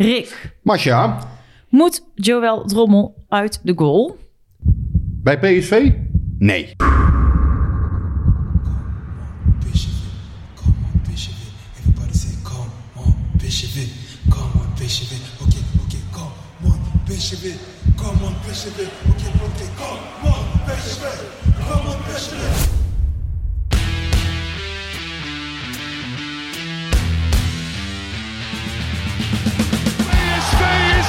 [0.00, 1.18] Rick, Masja,
[1.68, 4.16] moet Joël Drommel uit de goal?
[5.22, 5.90] bij PSV?
[6.38, 6.74] Nee.
[6.76, 6.92] Come
[10.84, 11.34] on, Bishop.
[11.78, 13.88] Everybody say, come on, Bishop.
[14.30, 15.10] Come on, Bishop.
[15.42, 17.56] Okay, okay, come on, Bishop.
[17.96, 18.34] Come on,
[22.06, 22.69] Bishop.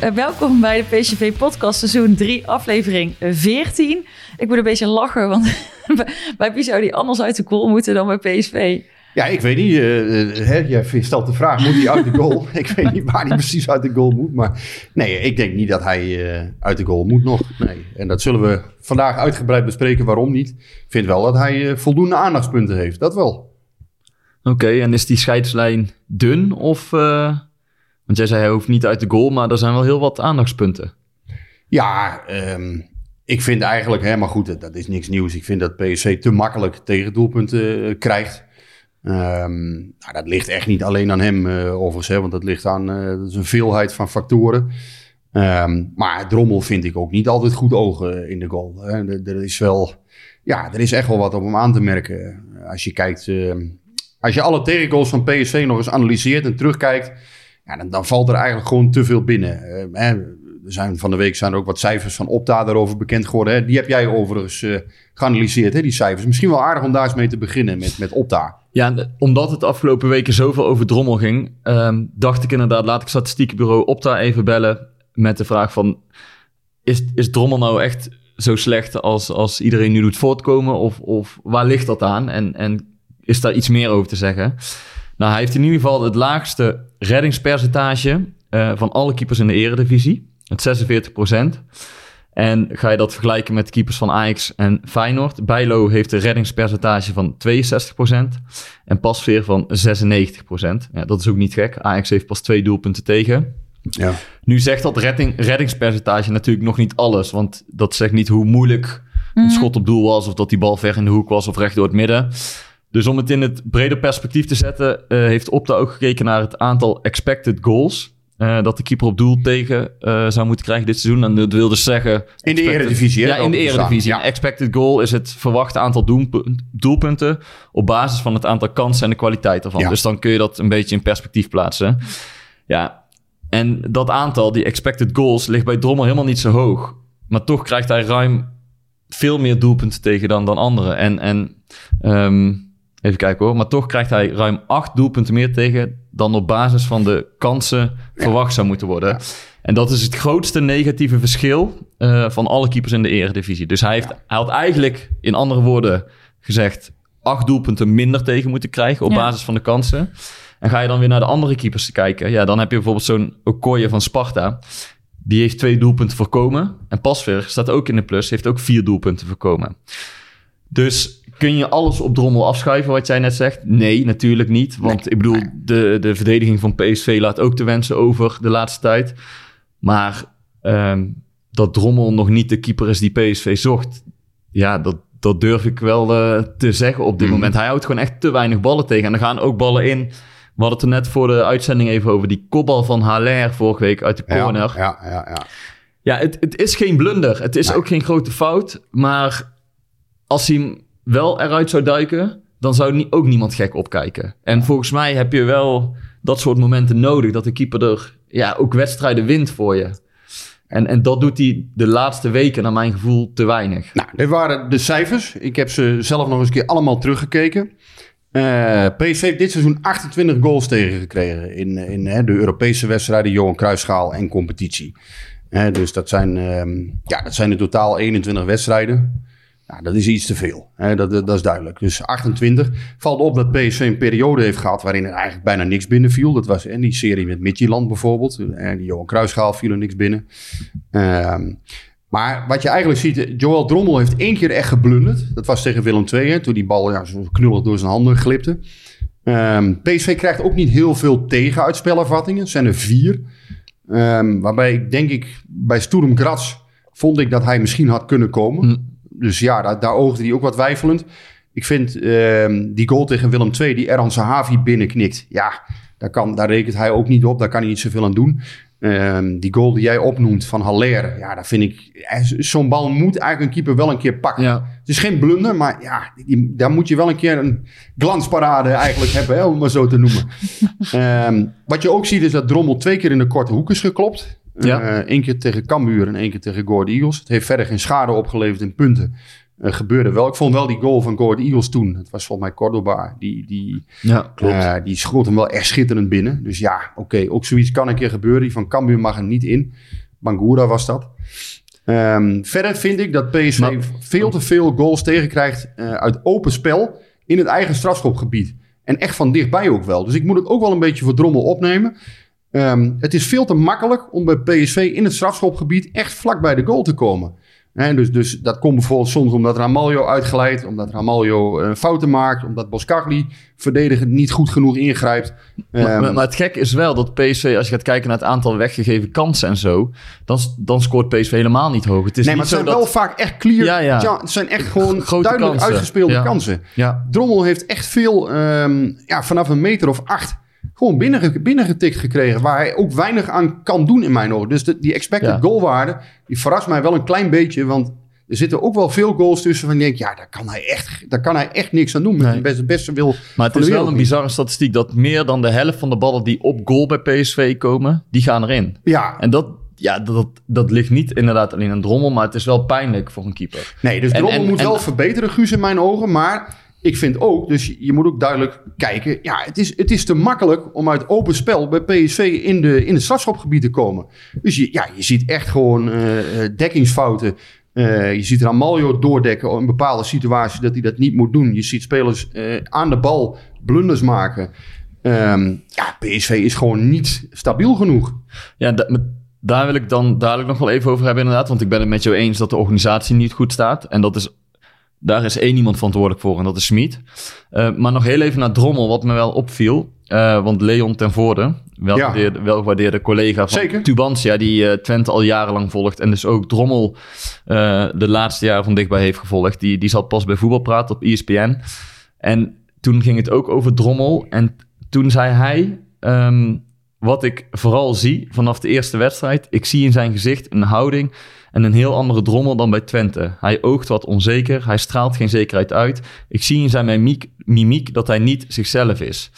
[0.00, 4.06] Welkom bij de PSV podcast seizoen 3 aflevering 14.
[4.36, 5.68] Ik moet een beetje lachen, want
[6.38, 8.80] bij wie zou die anders uit de goal moeten dan bij PSV?
[9.14, 9.72] Ja, ik weet niet.
[9.72, 12.46] eh, eh, hè, jij stelt de vraag, moet hij uit de goal?
[12.52, 14.34] ik weet niet waar hij precies uit de goal moet.
[14.34, 14.62] Maar
[14.94, 17.40] nee, ik denk niet dat hij eh, uit de goal moet nog.
[17.58, 17.84] Nee.
[17.96, 20.48] En dat zullen we vandaag uitgebreid bespreken waarom niet.
[20.58, 23.00] Ik vind wel dat hij eh, voldoende aandachtspunten heeft.
[23.00, 23.54] Dat wel.
[24.42, 26.52] Oké, en is die scheidslijn dun?
[26.52, 27.38] Of, eh,
[28.06, 30.20] want jij zei hij hoeft niet uit de goal, maar er zijn wel heel wat
[30.20, 30.92] aandachtspunten.
[31.68, 32.80] Ja, ehm,
[33.24, 35.34] ik vind eigenlijk, hè, maar goed, dat, is niks nieuws.
[35.34, 38.44] Ik vind dat PSV te makkelijk tegendoelpunten eh, krijgt.
[39.02, 42.66] Ehm, nou, dat ligt echt niet alleen aan hem, eh, overigens, hè, want dat ligt
[42.66, 44.70] aan eh, dat is een veelheid van factoren.
[45.32, 48.82] Ehm, maar Drommel vind ik ook niet altijd goed ogen in de goal.
[48.82, 49.22] Hè.
[49.24, 49.94] Er, is wel,
[50.42, 52.44] ja, er is echt wel wat op hem aan te merken.
[52.66, 53.30] Als je kijkt,
[54.20, 57.12] als je alle tegengoals van PSV nog eens analyseert en terugkijkt,
[57.66, 59.62] ja, dan, valt er eigenlijk gewoon te veel binnen.
[59.62, 60.14] Eh, hè,
[60.66, 63.54] er zijn van de week zijn er ook wat cijfers van Opta daarover bekend geworden.
[63.54, 63.64] Hè.
[63.64, 64.76] Die heb jij overigens eh,
[65.14, 66.26] geanalyseerd, hè, die cijfers.
[66.26, 68.56] Misschien wel aardig om daar eens mee te beginnen met, met Opta.
[68.70, 73.02] Ja, en omdat het afgelopen weken zoveel over Drommel ging, ehm, dacht ik inderdaad, laat
[73.02, 74.78] ik statistiekenbureau Opta even bellen
[75.12, 75.98] met de vraag van,
[76.82, 80.74] is, is Drommel nou echt zo slecht als, als iedereen nu doet voortkomen?
[80.74, 82.28] Of, of waar ligt dat aan?
[82.28, 84.54] En, en is daar iets meer over te zeggen?
[85.16, 89.54] Nou, hij heeft in ieder geval het laagste reddingspercentage eh, van alle keepers in de
[89.54, 90.30] eredivisie.
[90.44, 91.10] Het
[91.56, 91.60] 46%
[92.32, 95.46] En ga je dat vergelijken met de keepers van Ajax en Feyenoord.
[95.46, 98.12] Bijlo heeft een reddingspercentage van 62%
[98.84, 101.78] en Pasveer van 96% Ja, dat is ook niet gek.
[101.78, 103.54] Ajax heeft pas twee doelpunten tegen.
[103.90, 104.12] Ja.
[104.44, 107.30] Nu zegt dat redding, reddingspercentage natuurlijk nog niet alles.
[107.30, 109.02] Want dat zegt niet hoe moeilijk
[109.34, 110.26] een schot op doel was...
[110.26, 112.28] of dat die bal ver in de hoek was of recht door het midden.
[112.96, 115.08] Dus om het in het brede perspectief te zetten...
[115.08, 118.14] eh, heeft Opta ook gekeken naar het aantal expected goals...
[118.36, 121.24] eh, dat de keeper op doel tegen eh, zou moeten krijgen dit seizoen.
[121.24, 122.12] En dat wil dus zeggen...
[122.12, 124.10] In de expected- eredivisie, hè, Ja, in de eredivisie.
[124.10, 124.22] Ja.
[124.22, 127.38] Expected goal is het verwachte aantal doelpu- doelpunten...
[127.72, 129.80] op basis van het aantal kansen en de kwaliteit ervan.
[129.80, 129.88] Ja.
[129.88, 131.98] Dus dan kun je dat een beetje in perspectief plaatsen.
[132.66, 133.04] Ja,
[133.48, 136.94] en dat aantal, die expected goals, ligt bij Drommel helemaal niet zo hoog.
[137.28, 138.48] Maar toch krijgt hij ruim
[139.08, 140.96] veel meer doelpunten tegen dan, dan anderen.
[140.96, 141.54] En, en
[142.00, 142.52] ehm,
[143.00, 143.56] even kijken hoor.
[143.56, 147.96] Maar toch krijgt hij ruim acht doelpunten meer tegen dan op basis van de kansen
[148.14, 149.18] verwacht zou moeten worden.
[149.62, 153.66] En dat is het grootste negatieve verschil eh, van alle keepers in de eredivisie.
[153.66, 156.04] Dus hij, heeft, hij had eigenlijk, in andere woorden
[156.40, 156.92] gezegd,
[157.22, 160.10] acht doelpunten minder tegen moeten krijgen op basis van de kansen.
[160.58, 162.30] En ga je dan weer naar de andere keepers te kijken.
[162.30, 164.58] Ja, dan heb je bijvoorbeeld zo'n Okoye van Sparta.
[165.18, 166.76] Die heeft twee doelpunten voorkomen.
[166.88, 168.30] En Pasveer staat ook in de plus.
[168.30, 169.76] Heeft ook vier doelpunten voorkomen.
[170.68, 173.64] Dus kun je alles op Drommel afschuiven wat jij net zegt?
[173.64, 174.76] Nee, natuurlijk niet.
[174.80, 178.80] Want ik bedoel, de, de verdediging van PSV laat ook te wensen over de laatste
[178.80, 179.14] tijd.
[179.78, 180.24] Maar
[180.62, 181.06] ehm,
[181.50, 184.02] dat Drommel nog niet de keeper is die PSV zocht...
[184.50, 187.54] Ja, dat, dat durf ik wel eh, te zeggen op dit moment.
[187.54, 189.04] Hij houdt gewoon echt te weinig ballen tegen.
[189.06, 189.98] En er gaan ook ballen in...
[190.54, 192.28] We hadden het er net voor de uitzending even over.
[192.28, 194.72] Die kopbal van Haller vorige week uit de corner.
[194.76, 195.46] Ja, ja, ja, ja.
[196.02, 197.42] Ja, het, het is geen blunder.
[197.42, 197.76] Het is Nee.
[197.76, 198.80] ook geen grote fout.
[198.90, 199.52] Maar
[200.26, 204.34] als hij wel eruit zou duiken, dan zou ook niemand gek opkijken.
[204.42, 207.32] En volgens mij heb je wel dat soort momenten nodig.
[207.32, 209.90] Dat de keeper er ja, ook wedstrijden wint voor je.
[210.66, 213.94] En, en dat doet hij de laatste weken, naar mijn gevoel, te weinig.
[213.94, 215.36] Nou, dit waren de cijfers.
[215.36, 217.70] Ik heb ze zelf nog eens een keer allemaal teruggekeken.
[218.32, 223.54] Eh PSV heeft dit seizoen 28 goals tegengekregen in, in hè, de Europese wedstrijden, Johan
[223.54, 224.94] Cruijffschaal en competitie.
[225.48, 229.25] Hè, dus dat zijn, ehm, ja, dat zijn in totaal 21 wedstrijden.
[229.66, 230.70] Nou, dat is iets te veel.
[230.74, 230.96] Hè?
[230.96, 231.78] Dat, dat, is duidelijk.
[231.78, 232.70] Dus 28.
[232.98, 236.32] Valt op dat PSV een periode heeft gehad waarin er eigenlijk bijna niks binnenviel.
[236.32, 238.38] Dat was in die serie met Midtjylland bijvoorbeeld.
[238.54, 240.28] En die Johan Cruijffschaal viel er niks binnen.
[240.90, 241.52] Ehm,
[242.08, 245.34] maar wat je eigenlijk ziet, Joel Drommel heeft één keer echt geblunderd.
[245.34, 248.58] Dat was tegen Willem II, toen die bal ja, zo knullig door zijn handen glipte.
[249.22, 252.40] Ehm, PSV krijgt ook niet heel veel tegenuitspelervattingen.
[252.40, 253.20] Het zijn er vier.
[253.88, 256.56] Ehm, waarbij ik denk ik bij Sturm Graz
[256.92, 258.95] vond ik dat hij misschien had kunnen komen.
[259.18, 261.04] Dus ja, daar, daar oogde hij ook wat weifelend.
[261.52, 265.26] Ik vind ehm, die goal tegen Willem II, die Erhan Sahavi binnenknikt.
[265.28, 265.62] Ja,
[265.98, 267.38] daar, kan, daar rekent hij ook niet op.
[267.38, 268.40] Daar kan hij niet zoveel aan doen.
[268.80, 271.18] Ehm, die goal die jij opnoemt van Haller.
[271.18, 272.04] Ja, daar vind ik...
[272.08, 274.42] eh, Zo'n bal moet eigenlijk een keeper wel een keer pakken.
[274.44, 274.54] Ja.
[274.80, 277.66] Het is geen blunder, maar ja, die, daar moet je wel een keer een
[277.98, 280.28] glansparade eigenlijk hebben, hè, om het maar zo te noemen.
[280.92, 283.80] Ehm, wat je ook ziet is dat Drommel twee keer in de korte hoek is
[283.80, 284.40] geklopt.
[284.58, 285.02] Ja.
[285.06, 287.18] Eén keer tegen Cambuur en één keer tegen Go Ahead Eagles.
[287.18, 289.14] Het heeft verder geen schade opgeleverd in punten.
[289.58, 290.26] Eh, gebeurde wel.
[290.26, 291.94] Ik vond wel die goal van Go Ahead Eagles toen.
[291.94, 293.16] Het was volgens mij Cordoba.
[293.18, 294.52] Die, die, Ja, klopt.
[294.54, 296.42] eh, die schoot hem wel echt schitterend binnen.
[296.42, 298.40] Dus ja, oké, ook zoiets kan een keer gebeuren.
[298.42, 299.72] Die van Cambuur mag er niet in.
[300.18, 301.08] Bangura was dat.
[301.84, 306.52] Ehm, verder vind ik dat PSV Maar- veel te veel goals tegenkrijgt eh, uit open
[306.52, 308.54] spel in het eigen strafschopgebied.
[308.84, 310.04] En echt van dichtbij ook wel.
[310.04, 311.96] Dus ik moet het ook wel een beetje voor drommel opnemen.
[312.50, 316.54] Ehm, het is veel te makkelijk om bij PSV in het strafschopgebied echt vlak bij
[316.54, 317.34] de goal te komen.
[317.94, 322.70] Dus, dus dat komt bijvoorbeeld soms omdat Ramaljo uitglijdt, omdat Ramaljo eh, fouten maakt, omdat
[322.70, 323.26] Boskagli
[323.56, 325.34] verdedigend niet goed genoeg ingrijpt.
[325.70, 328.18] Maar, Ehm, maar, maar het gekke is wel dat PSV, als je gaat kijken naar
[328.18, 329.90] het aantal weggegeven kansen en zo,
[330.24, 332.04] dan, dan scoort PSV helemaal niet hoog.
[332.04, 332.74] Het is nee, maar het zijn dat...
[332.74, 333.64] wel vaak echt clear.
[333.64, 334.18] Ja, ja.
[334.20, 335.72] het zijn echt gewoon Grote duidelijk kansen.
[335.72, 336.22] uitgespeelde Ja.
[336.22, 336.62] kansen.
[336.74, 340.36] Ja, Drommel heeft echt veel ehm, ja, vanaf een meter of acht
[340.78, 342.40] gewoon binnen, binnengetikt gekregen.
[342.42, 344.48] Waar hij ook weinig aan kan doen in mijn ogen.
[344.48, 345.38] Dus de, die expected Ja.
[345.40, 345.96] goalwaarde,
[346.26, 347.64] die verrast mij wel een klein beetje.
[347.64, 347.92] Want
[348.28, 351.10] er zitten ook wel veel goals tussen van je denkt, ja, daar kan hij echt,
[351.10, 352.16] daar kan hij echt niks aan doen.
[352.16, 352.34] Met Nee.
[352.34, 353.96] de beste, beste wil maar het is wel een niet.
[353.96, 357.56] bizarre statistiek dat meer dan de helft van de ballen die op goal bij PSV
[357.56, 358.76] komen, die gaan erin.
[358.84, 362.44] Ja, En dat, ja, dat, dat ligt niet inderdaad alleen aan Drommel, maar het is
[362.44, 363.74] wel pijnlijk voor een keeper.
[363.82, 366.10] Nee, dus En- Drommel en- moet en- wel verbeteren, Guus, in mijn ogen.
[366.10, 366.54] Maar
[366.86, 369.18] ik vind ook, dus je- moet ook duidelijk kijken.
[369.22, 372.84] Ja, het is, het is te makkelijk om uit open spel bij PSV in, de,
[372.84, 374.06] in het strafschopgebied te komen.
[374.42, 377.36] Dus je, ja, je ziet echt gewoon eh, eh, dekkingsfouten.
[377.72, 381.54] Eh, je ziet Ramaljo doordekken in bepaalde situaties dat hij dat niet moet doen.
[381.54, 382.28] Je ziet spelers
[382.62, 384.50] aan de bal blunders maken.
[385.02, 388.14] Ehm, ja, PSV is gewoon niet stabiel genoeg.
[388.58, 388.74] Ja,
[389.40, 391.48] daar wil ik dan dadelijk nog wel even over hebben inderdaad.
[391.48, 393.84] Want ik ben het met jou eens dat de organisatie niet goed staat.
[393.84, 394.28] En dat is,
[394.98, 397.00] daar is één iemand verantwoordelijk voor en dat is Smit.
[397.50, 399.92] Eh, maar nog heel even naar Drommel, wat me wel opviel.
[400.06, 403.82] Eh, want Leon ten Voorde, welgewaardeerde, welgewaardeerde collega van Zeker.
[403.82, 404.36] Tubantia...
[404.36, 406.96] die eh, Twente al jarenlang volgt en dus ook Drommel
[407.44, 409.60] de laatste jaren van dichtbij heeft gevolgd.
[409.60, 411.60] Die, die zat pas bij Voetbalpraat op ESPN.
[412.18, 414.26] En toen ging het ook over Drommel.
[414.30, 414.56] En
[414.90, 415.80] toen zei hij...
[416.00, 416.54] ehm,
[416.98, 421.12] wat ik vooral zie vanaf de eerste wedstrijd, ik zie in zijn gezicht een houding
[421.56, 423.32] en een heel andere drommel dan bij Twente.
[423.40, 426.00] Hij oogt wat onzeker, hij straalt geen zekerheid uit.
[426.28, 429.30] Ik zie in zijn mimiek, mimiek dat hij niet zichzelf is.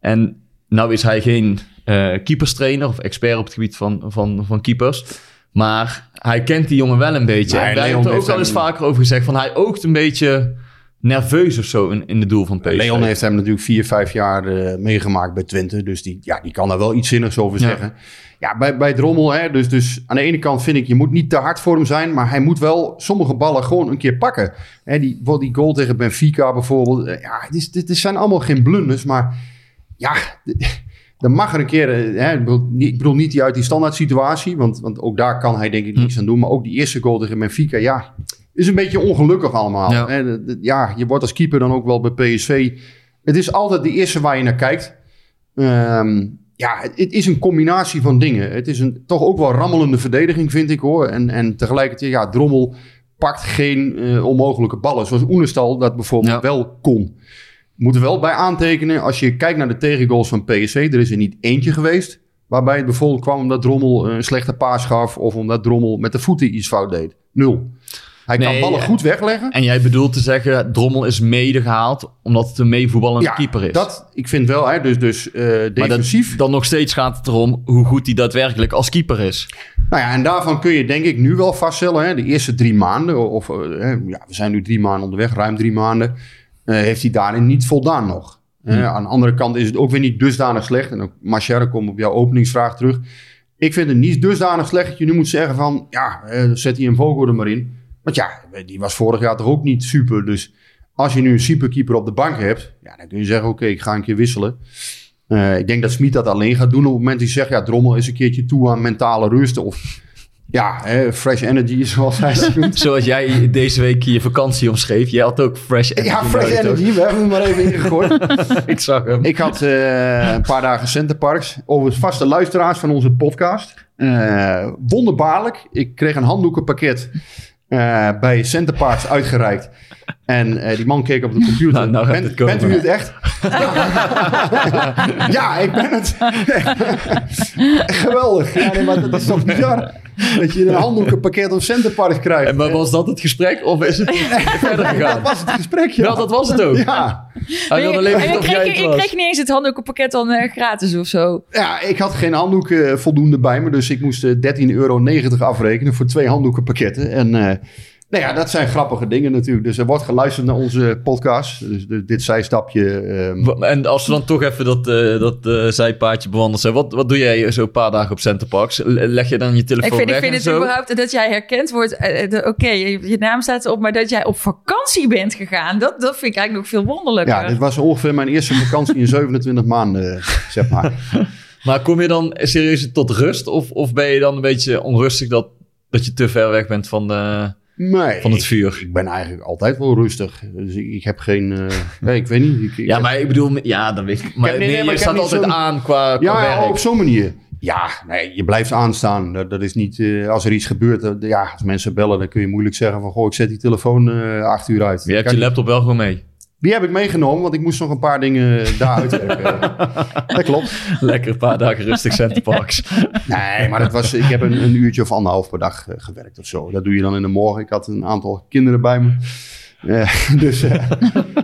[0.00, 4.60] En nou is hij geen eh keeperstrainer of expert op het gebied van, van, van
[4.60, 5.04] keepers.
[5.52, 7.58] Maar hij kent die jongen wel een beetje.
[7.58, 9.92] Nee, en wij hebben er ook al eens vaker over gezegd van hij oogt een
[9.92, 10.54] beetje
[11.00, 12.76] nerveus of zo in, in de doel van PSV.
[12.76, 15.82] Leon heeft hem natuurlijk vier, vijf jaar eh, meegemaakt bij Twente.
[15.82, 17.68] Dus die, ja, die kan daar wel iets zinnigs over Ja.
[17.68, 17.92] zeggen.
[18.40, 21.10] Ja, bij, bij Drommel, hè, dus, dus aan de ene kant vind ik, je moet
[21.10, 22.12] niet te hard voor hem zijn.
[22.14, 24.52] Maar hij moet wel sommige ballen gewoon een keer pakken.
[24.84, 27.06] Hè, die, die goal tegen Benfica bijvoorbeeld.
[27.06, 29.04] eh, Ja, het, is, dit dit zijn allemaal geen blunders.
[29.04, 29.36] Maar
[29.96, 30.12] ja,
[31.18, 31.88] dan mag er een keer...
[32.16, 34.56] eh, Hè, ik, bedoel, niet- ik bedoel niet die uit die standaard situatie.
[34.56, 36.38] Want, want ook daar kan hij denk ik niks aan doen.
[36.38, 38.14] Maar ook die eerste goal tegen Benfica, ja...
[38.54, 39.92] Is een beetje ongelukkig allemaal.
[39.92, 40.06] Ja.
[40.06, 42.78] Hè, ja, je wordt als keeper dan ook wel bij PSV.
[43.24, 44.94] Het is altijd de eerste waar je naar kijkt.
[45.54, 46.26] Ehm,
[46.60, 48.50] ja, het, het is een combinatie van dingen.
[48.50, 51.06] Het is een toch ook wel rammelende verdediging, vind ik hoor.
[51.06, 52.74] En, en tegelijkertijd, ja, Drommel
[53.18, 55.06] pakt geen eh, onmogelijke ballen.
[55.06, 56.40] Zoals Oenestal dat bijvoorbeeld Ja.
[56.40, 57.16] wel kon.
[57.76, 61.10] Moet er wel bij aantekenen, als je kijkt naar de tegengoals van PSV, er is
[61.10, 62.20] er niet eentje geweest.
[62.46, 65.18] Waarbij het bijvoorbeeld kwam omdat Drommel een slechte paas gaf.
[65.18, 67.14] Of omdat Drommel met de voeten iets fout deed.
[67.32, 67.70] Nul.
[68.30, 68.84] Hij kan ballen ja.
[68.84, 69.50] goed wegleggen.
[69.50, 73.72] En jij bedoelt te zeggen, Drommel is mede gehaald omdat het een meevoetballende keeper is.
[73.72, 76.36] Dat, ik vind wel, hè, dus, dus eh, dat- defensief.
[76.36, 79.48] dan nog steeds gaat het erom hoe goed hij daadwerkelijk als keeper is.
[79.90, 82.74] Nou ja, en daarvan kun je denk ik nu wel vaststellen, hè, de eerste drie
[82.74, 83.56] maanden, of eh,
[84.06, 86.14] ja, we zijn nu drie maanden onderweg, ruim drie maanden,
[86.64, 88.38] eh, heeft hij daarin niet voldaan nog.
[88.64, 90.90] Eh, aan de andere kant is het ook weer niet dusdanig slecht.
[90.90, 92.98] En ook Marcher, kom op jouw openingsvraag terug.
[93.58, 96.76] Ik vind het niet dusdanig slecht dat je nu moet zeggen van, ja, eh, zet
[96.76, 97.78] hij een Vogel er maar in.
[98.02, 98.30] Want ja,
[98.66, 100.24] die was vorig jaar toch ook niet super.
[100.26, 100.54] Dus
[100.94, 103.66] als je nu een superkeeper op de bank hebt, ja, dan kun je zeggen, oké,
[103.66, 104.58] ik ga een keer wisselen.
[105.26, 107.48] Eh, ik denk dat Smit dat alleen gaat doen op het moment dat hij zegt,
[107.48, 109.56] ja, Drommel is een keertje toe aan mentale rust.
[109.56, 110.00] Of
[110.50, 112.78] ja, hè, fresh energy zoals hij het noemt.
[112.78, 115.08] Zoals jij deze week je vakantie omschreef.
[115.08, 116.08] Jij had ook fresh energy.
[116.08, 118.18] Ja, fresh energy, we hebben hem maar even ingegooid.
[118.66, 119.24] Ik zag hem.
[119.24, 121.58] Ik had eh, een paar dagen Centerparks.
[121.66, 123.88] Over vaste luisteraars van onze podcast.
[123.96, 125.66] Eh, wonderbaarlijk.
[125.72, 127.10] Ik kreeg een handdoekenpakket
[128.20, 129.70] bij Centerparks uitgereikt.
[130.30, 131.72] En eh, die man keek op de computer.
[131.72, 132.58] Nou, nou bent, het komen.
[132.58, 133.12] bent u het echt?
[135.36, 136.16] ja, ik ben het.
[138.02, 138.54] Geweldig.
[138.54, 139.92] Ja, nee, maar dat is toch bizar?
[140.38, 142.50] Dat je een handdoekenpakket op Centerparks krijgt.
[142.50, 144.16] En maar was dat het gesprek of is het
[144.64, 145.22] verder dat gegaan?
[145.22, 146.04] was het gesprek, ja.
[146.04, 146.76] Ja, dat was het ook.
[146.76, 147.26] Ja.
[147.68, 151.44] Hij wilde alleen of kreeg, kreeg niet eens het handdoekenpakket dan eh, gratis of zo.
[151.50, 153.70] Ja, ik had geen handdoeken voldoende bij me.
[153.70, 155.04] Dus ik moest eh, 13,90 euro
[155.38, 157.12] afrekenen voor twee handdoekenpakketten.
[157.12, 157.56] En eh,
[158.10, 159.64] nou ja, dat zijn grappige dingen natuurlijk.
[159.66, 161.68] Dus er wordt geluisterd naar onze podcast.
[161.68, 163.00] Dus dit zijstapje.
[163.00, 166.74] ehm, En als we dan toch even dat, eh, dat eh, zijpaadje bewandeld zijn.
[166.74, 168.82] Wat, wat doe jij zo een paar dagen op Centerparks?
[168.84, 170.56] Le- Leg je dan je telefoon Ik vind, ik vind en het zo?
[170.56, 171.96] überhaupt dat jij herkend wordt.
[171.96, 176.00] eh, Oké, je, je naam staat erop, maar dat jij op vakantie bent gegaan, dat,
[176.00, 177.34] dat vind ik eigenlijk nog veel wonderlijker.
[177.34, 180.92] ja, dit was ongeveer mijn eerste vakantie in 27 maanden, eh, zeg maar.
[181.64, 183.46] Maar kom je dan serieus tot rust?
[183.46, 185.46] Of, of ben je dan een beetje onrustig dat,
[185.90, 187.52] dat je te ver weg bent van, de,
[187.82, 188.78] Nee, van het ik, vuur?
[188.80, 190.42] ik ben eigenlijk altijd wel rustig.
[190.52, 191.52] Dus ik, ik heb geen...
[191.52, 191.66] eh,
[192.00, 192.62] nee, ik weet niet.
[192.62, 194.36] Ik, ik Ja, heb- maar ik bedoel, ja, dan weet ik.
[194.36, 196.70] Maar, nee, nee, nee, maar je staat altijd aan qua, qua Ja, werk.
[196.70, 197.32] op zo'n manier.
[197.58, 199.32] Ja, nee, je blijft aanstaan.
[199.32, 202.40] Dat, dat is niet, eh, als er iets gebeurt, ja, als mensen bellen, dan kun
[202.40, 205.02] je moeilijk zeggen van, goh, ik zet die telefoon eh, acht uur uit.
[205.04, 206.22] Je hebt je laptop wel gewoon mee.
[206.60, 209.60] Die heb ik meegenomen, want ik moest nog een paar dingen daar uitwerken.
[210.36, 210.82] dat klopt.
[211.00, 212.82] Lekker een paar dagen rustig Centerparks.
[213.26, 216.38] Nee, maar dat was, ik heb een, een uurtje of anderhalf per dag eh, gewerkt
[216.38, 216.70] of zo.
[216.70, 217.62] Dat doe je dan in de morgen.
[217.62, 219.16] Ik had een aantal kinderen bij me.
[219.86, 220.90] Eh, dus eh,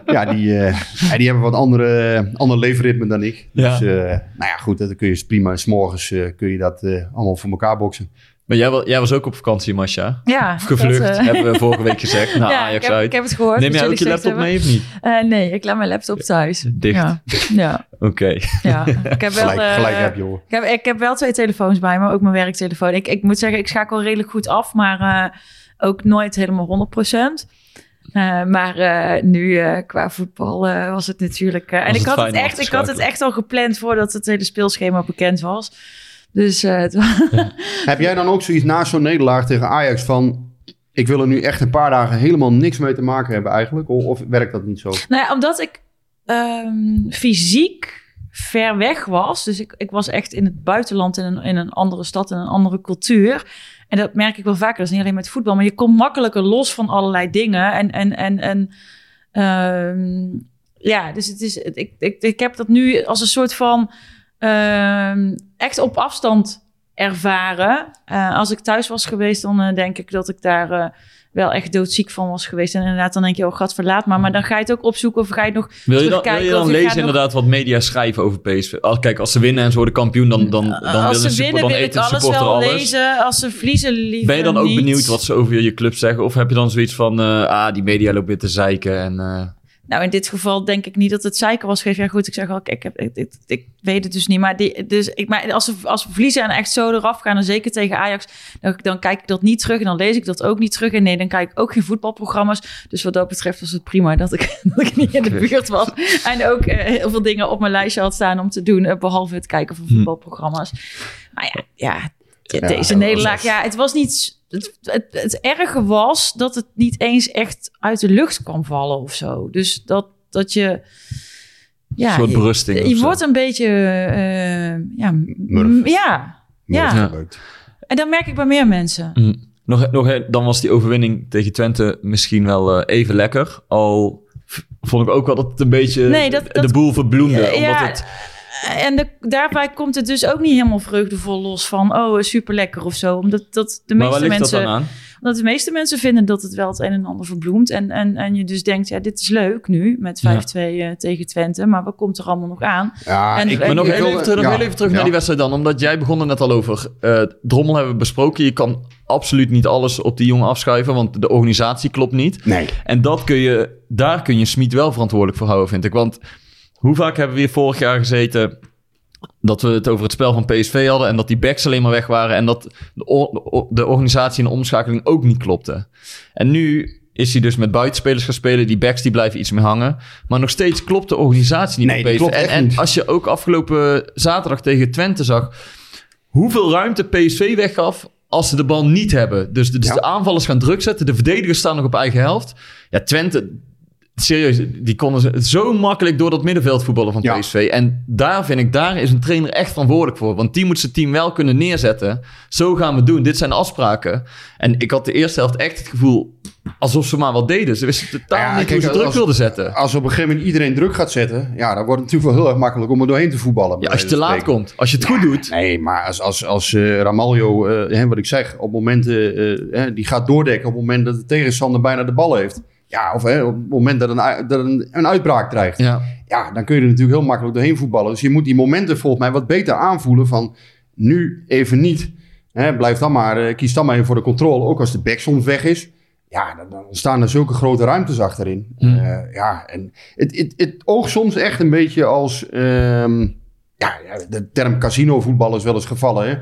[0.06, 3.48] ja, die, eh, ja, die hebben wat andere, ander leefritme dan ik.
[3.52, 3.78] Ja.
[3.78, 5.56] Dus eh, nou ja, goed, dat kun je prima.
[5.56, 6.82] S'morgens eh kun je dat
[7.12, 8.10] allemaal voor elkaar boksen.
[8.46, 10.20] Maar jij, jij was ook op vakantie, Masha.
[10.24, 12.38] Ja, Of gevlucht, dat, eh, hebben we vorige week gezegd.
[12.38, 13.04] Nou, ja, Ajax ik heb, uit.
[13.06, 13.60] ik heb het gehoord.
[13.60, 14.44] Neem jij ook je laptop hebben.
[14.44, 14.82] mee of niet?
[15.00, 16.66] Eh, nee, ik laat mijn laptop thuis.
[16.72, 16.96] Dicht.
[16.96, 17.20] Ja,
[17.52, 18.38] ja, Oké.
[18.62, 18.86] ja.
[18.86, 20.42] Ik heb wel, Gelijk, eh, gelijk heb je hoor.
[20.46, 22.94] Ik heb, ik heb wel twee telefoons bij me, ook mijn werktelefoon.
[22.94, 25.38] Ik, ik moet zeggen, ik schakel redelijk goed af, maar eh,
[25.88, 26.88] ook nooit helemaal
[27.46, 27.46] 100%.
[28.12, 30.60] Eh, maar eh, nu eh, qua voetbal
[30.90, 31.72] was het natuurlijk.
[31.72, 34.44] en ik het had het, echt, ik had het echt al gepland voordat het hele
[34.44, 35.72] speelschema bekend was.
[36.36, 36.96] Dus eh, het
[37.90, 40.50] Heb jij dan ook zoiets na zo'n nederlaag tegen Ajax van...
[40.92, 43.88] Ik wil er nu echt een paar dagen helemaal niks mee te maken hebben eigenlijk?
[43.88, 44.90] Of, of werkt dat niet zo?
[45.08, 45.82] Nou ja, omdat ik
[46.24, 49.44] ehm, fysiek ver weg was.
[49.44, 52.36] Dus ik, ik was echt in het buitenland, in een, in een andere stad, in
[52.36, 53.46] een andere cultuur.
[53.88, 54.76] En dat merk ik wel vaker.
[54.76, 55.54] Dat is niet alleen met voetbal.
[55.54, 57.72] Maar je komt makkelijker los van allerlei dingen.
[57.72, 58.70] En, en, en, en
[59.32, 60.38] ehm,
[60.74, 63.90] ja, dus het is, ik, ik, ik heb dat nu als een soort van
[65.56, 66.64] echt op afstand
[66.94, 67.86] ervaren.
[68.04, 70.86] Eh, als ik thuis was geweest, dan eh, denk ik dat ik daar eh,
[71.32, 72.74] wel echt doodziek van was geweest.
[72.74, 74.20] En inderdaad, dan denk je, oh god, verlaat maar.
[74.20, 76.22] Maar dan ga je het ook opzoeken of ga je het nog Wil je dan,
[76.22, 78.74] wil je dan of je lezen gaat nog- inderdaad wat media schrijven over PSV?
[78.74, 81.60] Als, kijk, als ze winnen en ze worden kampioen, dan, dan, dan, als ze winnen
[81.60, 82.72] dan wil ik alles wel alles.
[82.72, 83.24] lezen.
[83.24, 84.76] Als ze verliezen liever Ben je dan ook niet.
[84.76, 86.24] benieuwd wat ze over je club zeggen?
[86.24, 89.54] Of heb je dan zoiets van, ah, die media loopt weer te zeiken en...
[89.86, 92.00] Nou, in dit geval denk ik niet dat het zeiken was geweest.
[92.00, 94.38] Ja, goed, ik zeg al, ik, ik, heb, ik, ik, ik weet het dus niet.
[94.38, 97.36] Maar, die, dus ik, maar als, ze, als we verliezen en echt zo eraf gaan,
[97.36, 98.26] en zeker tegen Ajax,
[98.60, 99.78] dan, dan kijk ik dat niet terug.
[99.78, 100.92] En dan lees ik dat ook niet terug.
[100.92, 102.86] En nee, dan kijk ik ook geen voetbalprogramma's.
[102.88, 105.68] Dus wat dat betreft was het prima dat ik, dat ik niet in de buurt
[105.68, 105.88] was.
[106.24, 108.98] En ook eh, heel veel dingen op mijn lijstje had staan om te doen, eh,
[108.98, 110.72] behalve het kijken van voetbalprogramma's.
[111.32, 112.10] Maar ja, ja,
[112.46, 114.34] Ja, deze nederlaag, ja, het was niet...
[114.48, 118.98] Het, het, het erge was dat het niet eens echt uit de lucht kwam vallen
[119.00, 119.50] of zo.
[119.50, 120.80] Dus dat, dat je...
[121.94, 122.78] Ja, een soort je- berusting.
[122.78, 123.02] je, of zo.
[123.02, 123.66] wordt een beetje...
[123.66, 125.88] eh, ja, Murf.
[125.88, 127.10] ja, ja.
[127.86, 129.10] En dat merk ik bij meer mensen.
[129.14, 129.34] Mm.
[129.64, 133.58] Nog, nog, dan was die overwinning tegen Twente misschien wel eh, even lekker.
[133.68, 134.24] Al
[134.80, 137.34] vond ik ook wel dat het een beetje Nee, dat- de dat- boel verbloemde.
[137.40, 137.86] Ja, omdat ja.
[137.86, 138.04] het,
[138.78, 141.96] En de, daarbij komt het dus ook niet helemaal vreugdevol los van...
[141.96, 143.16] oh, super lekker of zo.
[143.16, 144.58] Omdat dat de maar waar meeste ligt mensen...
[144.58, 144.88] dat dan aan?
[145.20, 147.70] Omdat de meeste mensen vinden dat het wel het een en ander verbloemt.
[147.70, 151.26] En, en, en je dus denkt, ja, dit is leuk nu met 5-2 eh, tegen
[151.26, 151.66] Twente.
[151.66, 152.92] Maar wat komt er allemaal nog aan?
[153.04, 154.94] Ja, En- ik, en- Maar nog heel even, terug- nog ja, heel even terug ja.
[154.94, 155.52] naar die wedstrijd dan.
[155.52, 156.86] Omdat jij begon er net al over.
[157.00, 158.44] eh, Drommel hebben we besproken.
[158.44, 160.94] Je kan absoluut niet alles op die jongen afschuiven.
[160.94, 162.44] Want de organisatie klopt niet.
[162.44, 162.68] Nee.
[162.84, 165.92] En dat kun je, daar kun je Smit wel verantwoordelijk voor houden, vind ik.
[165.92, 166.18] Want
[166.76, 168.58] hoe vaak hebben we hier vorig jaar gezeten
[169.40, 171.90] dat we het over het spel van PSV hadden en dat die backs alleen maar
[171.90, 172.62] weg waren en dat
[172.94, 175.86] de, de organisatie en de omschakeling ook niet klopte.
[176.34, 178.66] En nu is hij dus met buitenspelers gaan spelen.
[178.66, 179.96] Die backs die blijven iets meer hangen.
[180.28, 182.16] Maar nog steeds klopt de organisatie niet Nee, PSV.
[182.16, 185.52] klopt En, en als je ook afgelopen zaterdag tegen Twente zag...
[186.26, 189.52] hoeveel ruimte PSV weggaf als ze de bal niet hebben.
[189.52, 189.94] Dus, de, dus Ja.
[189.94, 191.06] de aanvallers gaan druk zetten.
[191.06, 192.54] De verdedigers staan nog op eigen helft.
[192.90, 193.50] Ja, Twente...
[194.20, 197.38] Serieus, die konden ze zo makkelijk door dat middenveld voetballen van Ja.
[197.38, 197.68] PSV.
[197.72, 200.34] En daar vind ik, daar is een trainer echt verantwoordelijk voor.
[200.34, 202.20] Want die moet zijn team wel kunnen neerzetten.
[202.48, 203.22] Zo gaan we doen.
[203.22, 204.22] Dit zijn de afspraken.
[204.58, 206.34] En ik had de eerste helft echt het gevoel
[206.78, 207.76] alsof ze maar wat deden.
[207.76, 209.74] Ze wisten totaal Ja, niet kijk, hoe ze druk als- wilden zetten.
[209.74, 212.42] Als op een gegeven moment iedereen druk gaat zetten, ja, dan wordt het natuurlijk wel
[212.42, 213.80] heel erg makkelijk om er doorheen te voetballen.
[213.80, 214.72] Ja, als je te laat komt.
[214.76, 215.50] Als je het goed doet.
[215.50, 219.14] Nee, maar als, als, als eh, Ramaljo, eh, hè, wat ik zeg, op momenten,
[219.70, 222.60] hè, die gaat doordekken op het moment dat de tegenstander bijna de bal heeft.
[222.86, 225.78] Ja, of hè, op het moment dat een, dat een, een uitbraak dreigt.
[225.78, 226.00] Ja.
[226.26, 228.10] Ja, dan kun je er natuurlijk heel makkelijk doorheen voetballen.
[228.10, 230.56] Dus je moet die momenten volgens mij wat beter aanvoelen van
[230.94, 232.10] nu even niet.
[232.52, 234.64] Hè, blijf dan maar, eh, kies dan maar even voor de controle.
[234.64, 235.90] Ook als de back soms weg is.
[236.28, 238.74] Ja, dan, dan staan er zulke grote ruimtes achterin.
[238.78, 238.98] Hmm.
[238.98, 242.48] Eh, ja, en het, het, het oogt soms echt een beetje als...
[242.48, 243.26] ehm,
[243.76, 243.92] ja,
[244.28, 246.28] de term casino voetbal is wel eens gevallen.
[246.28, 246.38] Hè?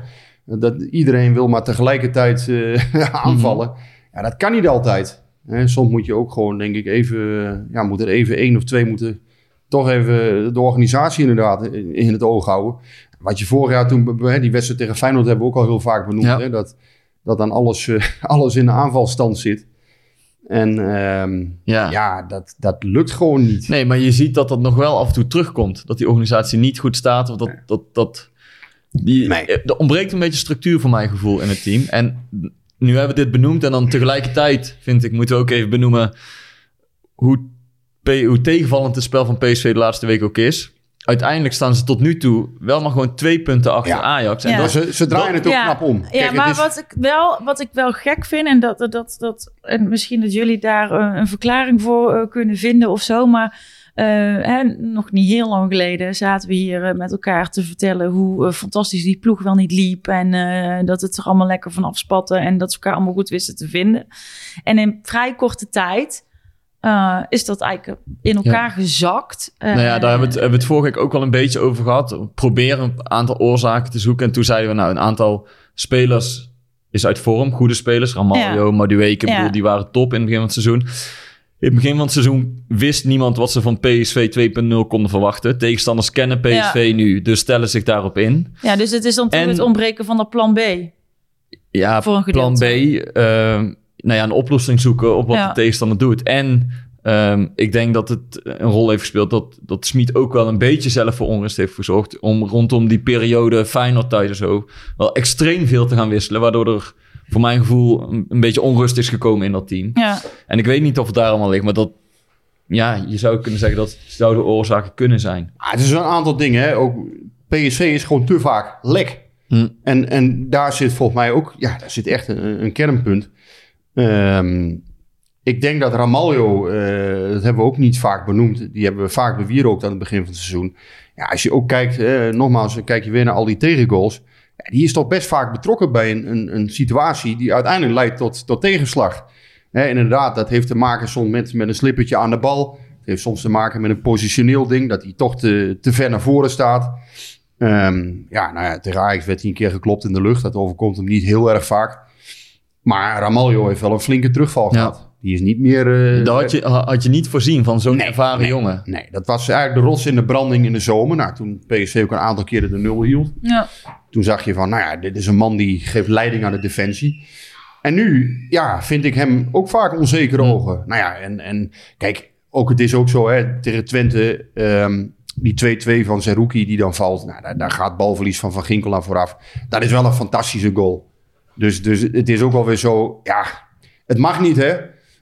[0.57, 3.71] Dat iedereen wil maar tegelijkertijd eh, aanvallen.
[4.13, 5.23] Ja, dat kan niet altijd.
[5.47, 5.67] Hè?
[5.67, 7.47] Soms moet je ook gewoon, denk ik, even...
[7.47, 9.19] eh, Ja, moet er even één of twee moeten...
[9.67, 12.75] Toch even de organisatie inderdaad in het oog houden.
[13.19, 14.17] Wat je vorig jaar toen...
[14.41, 16.25] Die wedstrijd tegen Feyenoord hebben we ook al heel vaak benoemd.
[16.25, 16.39] Ja.
[16.39, 16.49] Hè?
[16.49, 16.75] Dat,
[17.23, 19.65] dat dan alles, eh, alles in de aanvalstand zit.
[20.47, 21.91] En ehm, Ja.
[21.91, 23.67] ja, dat, dat lukt gewoon niet.
[23.69, 25.87] Nee, maar je ziet dat dat nog wel af en toe terugkomt.
[25.87, 27.29] Dat die organisatie niet goed staat.
[27.29, 27.51] Of dat...
[27.65, 28.29] dat, dat
[28.91, 29.45] die, Nee.
[29.45, 31.83] eh, Er ontbreekt een beetje structuur voor mijn gevoel in het team.
[31.89, 32.27] En
[32.85, 33.63] nu hebben we dit benoemd.
[33.63, 36.15] En dan tegelijkertijd, vind ik, moeten we ook even benoemen...
[37.13, 37.39] hoe,
[38.03, 40.73] hoe tegenvallend het spel van PSV de laatste week ook is.
[41.05, 44.01] Uiteindelijk staan ze tot nu toe wel maar gewoon twee punten achter Ja.
[44.01, 44.43] Ajax.
[44.43, 44.57] En Ja.
[44.57, 46.01] dat, ze, ze draaien het ook knap om.
[46.03, 49.15] Ja, Kijk, maar is- wat, ik wel, wat ik wel gek vind, en, dat, dat,
[49.19, 53.25] dat, en misschien dat jullie daar eh, een verklaring voor eh, kunnen vinden of zo,
[53.25, 53.59] maar
[53.95, 54.05] eh,
[54.41, 58.47] hè, nog niet heel lang geleden zaten we hier eh, met elkaar te vertellen hoe
[58.47, 61.83] eh, fantastisch die ploeg wel niet liep en eh, dat het er allemaal lekker van
[61.83, 64.07] afspatte en dat ze elkaar allemaal goed wisten te vinden.
[64.63, 66.25] En in vrij korte tijd
[66.79, 69.53] eh, is dat eigenlijk in elkaar gezakt.
[69.57, 71.59] Nou ja, daar hebben we, het, hebben we het vorige week ook wel een beetje
[71.59, 72.33] over gehad.
[72.35, 74.25] Proberen een aantal oorzaken te zoeken.
[74.25, 76.53] En toen zeiden we, nou, een aantal spelers
[76.91, 77.51] is uit vorm.
[77.51, 78.13] Goede spelers.
[78.13, 79.35] Ramaljo, Madueke, Ja.
[79.35, 80.87] bedoel, die waren top in het begin van het seizoen.
[81.65, 84.29] In het begin van het seizoen wist niemand wat ze van PSV
[84.61, 85.57] 2.0 konden verwachten.
[85.57, 88.55] Tegenstanders kennen PSV nu, dus stellen zich daarop in.
[88.61, 90.59] Ja, dus het is dan En- het ontbreken van dat plan B.
[91.71, 92.61] Ja, Voor een plan B.
[92.61, 93.63] ehm,
[93.97, 95.47] nou ja, een oplossing zoeken op wat Ja.
[95.47, 96.23] de tegenstander doet.
[96.23, 96.69] En
[97.01, 100.57] ehm, ik denk dat het een rol heeft gespeeld dat, dat Smit ook wel een
[100.57, 102.19] beetje zelf voor onrust heeft gezorgd.
[102.19, 104.65] Om rondom die periode Feyenoord thuis en zo
[104.97, 106.41] wel extreem veel te gaan wisselen.
[106.41, 106.93] Waardoor er
[107.29, 109.91] voor mijn gevoel een, een beetje onrust is gekomen in dat team.
[109.93, 111.91] Ja, En ik weet niet of het daar allemaal ligt, maar dat...
[112.67, 115.53] Ja, je zou kunnen zeggen dat zouden oorzaken kunnen zijn.
[115.57, 116.61] Ah, het is een aantal dingen.
[116.61, 116.75] Hè.
[116.75, 116.95] Ook
[117.47, 119.21] PSV is gewoon te vaak lek.
[119.47, 119.67] Hm.
[119.83, 123.29] En, en daar zit volgens mij ook, ja, daar zit echt een, een kernpunt.
[123.93, 124.75] Ehm,
[125.43, 128.73] ik denk dat Ramaljo, eh, dat hebben we ook niet vaak benoemd.
[128.73, 130.75] Die hebben we vaak bewierookt aan het begin van het seizoen.
[131.15, 134.21] Ja, als je ook kijkt, eh, nogmaals, kijk je weer naar al die tegengoals.
[134.55, 138.47] Die is toch best vaak betrokken bij een, een, een situatie die uiteindelijk leidt tot,
[138.47, 139.25] tot tegenslag.
[139.71, 142.71] Inderdaad, dat heeft te maken soms met, met een slippertje aan de bal.
[142.97, 146.09] Het heeft soms te maken met een positioneel ding, dat hij toch te, te ver
[146.09, 146.93] naar voren staat.
[147.57, 150.41] Ehm, ja, nou ja, tegen Ajax werd hij een keer geklopt in de lucht.
[150.41, 151.99] Dat overkomt hem niet heel erg vaak.
[152.81, 154.79] Maar Ramaljo heeft wel een flinke terugval Ja.
[154.79, 155.09] gehad.
[155.25, 156.17] Die is niet meer...
[156.19, 158.47] eh, Dat had je, had je niet voorzien van zo'n Nee, ervaren nee.
[158.47, 158.81] jongen.
[158.83, 161.15] Nee, dat was eigenlijk de rots in de branding in de zomer.
[161.17, 163.31] Nou, toen PSV ook een aantal keren de nul hield.
[163.41, 163.67] ja.
[164.09, 166.59] Toen zag je van, nou ja, dit is een man die geeft leiding aan de
[166.59, 167.25] defensie.
[167.81, 170.49] En nu, ja, vind ik hem ook vaak onzekere Hm.
[170.49, 170.83] ogen.
[170.85, 175.53] Nou ja, en, en kijk, ook het is ook zo, hè, tegen Twente, ehm, die
[175.53, 177.25] 2-2 van Zerouki die dan valt.
[177.25, 179.37] Nou, daar, daar gaat balverlies van Van Ginkel aan vooraf.
[179.69, 181.11] Dat is wel een fantastische goal.
[181.55, 183.45] Dus, dus het is ook alweer zo, ja,
[184.05, 184.75] het mag niet, hè.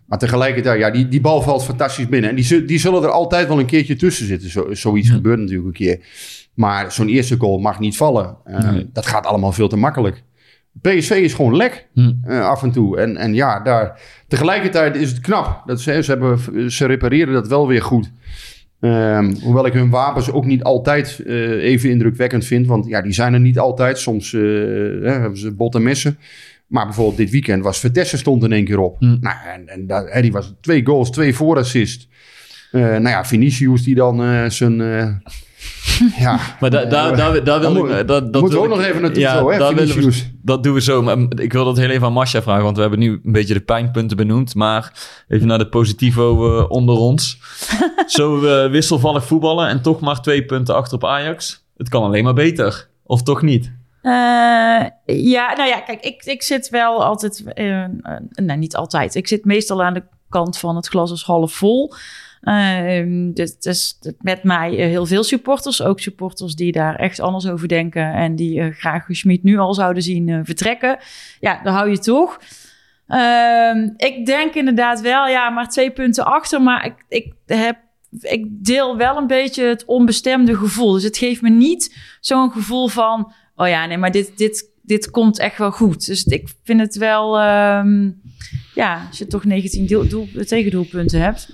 [0.05, 2.29] Maar tegelijkertijd, ja, die, die bal valt fantastisch binnen.
[2.29, 4.49] En die, die zullen er altijd wel een keertje tussen zitten.
[4.49, 5.99] Zo, zoiets gebeurt natuurlijk een keer.
[6.53, 8.35] Maar zo'n eerste goal mag niet vallen.
[8.45, 8.89] Eh, Nee.
[8.93, 10.23] Dat gaat allemaal veel te makkelijk.
[10.81, 12.11] PSV is gewoon lek Hm.
[12.23, 12.97] eh, af en toe.
[12.97, 15.63] En, en ja, daar, tegelijkertijd is het knap.
[15.65, 18.11] Dat ze, ze, hebben, ze repareren dat wel weer goed.
[18.79, 22.67] Ehm, hoewel ik hun wapens ook niet altijd eh, even indrukwekkend vind.
[22.67, 23.97] Want ja, die zijn er niet altijd.
[23.99, 26.17] Soms hebben ze botte messen.
[26.73, 28.95] Maar bijvoorbeeld dit weekend was Vitesse stond in één keer op.
[28.99, 29.17] Hm.
[29.19, 29.35] Nou,
[29.67, 32.07] en, en die was twee goals, twee voorassist.
[32.71, 35.07] Eh nou ja, Vinicius die dan eh, zijn, eh,
[36.25, 37.81] Ja, Maar da, daar daar, daar wil ik...
[37.83, 40.29] moet- Dat, dat moeten we ook ik- nog even naartoe Ja, zo, hè, we, Vinicius.
[40.41, 41.01] dat doen we zo.
[41.03, 43.53] Maar ik wil dat heel even aan Masha vragen, want we hebben nu een beetje
[43.53, 44.55] de pijnpunten benoemd.
[44.55, 47.39] Maar even naar de positivo onder ons.
[48.05, 51.63] zo wisselvallig voetballen en toch maar twee punten achter op Ajax.
[51.77, 52.87] Het kan alleen maar beter.
[53.03, 53.71] Of toch niet?
[54.03, 57.85] Eh, ja, nou ja, kijk, ik, ik zit wel altijd, eh,
[58.29, 59.15] nee, niet altijd.
[59.15, 61.93] Ik zit meestal aan de kant van het glas is half vol.
[62.41, 67.67] Ehm, dus, dus met mij heel veel supporters, ook supporters die daar echt anders over
[67.67, 70.97] denken en die graag Schmid nu al zouden zien vertrekken.
[71.39, 72.39] Ja, daar hou je toch.
[73.07, 77.77] Ehm, ik denk inderdaad wel, ja, maar twee punten achter, maar ik, ik heb
[78.21, 80.91] ik deel wel een beetje het onbestemde gevoel.
[80.91, 85.09] Dus het geeft me niet zo'n gevoel van, oh ja, nee, maar dit, dit, dit
[85.11, 86.05] komt echt wel goed.
[86.05, 88.09] Dus ik vind het wel, ehm,
[88.75, 91.49] ja, als je toch 19 doel, doel, tegendoelpunten hebt.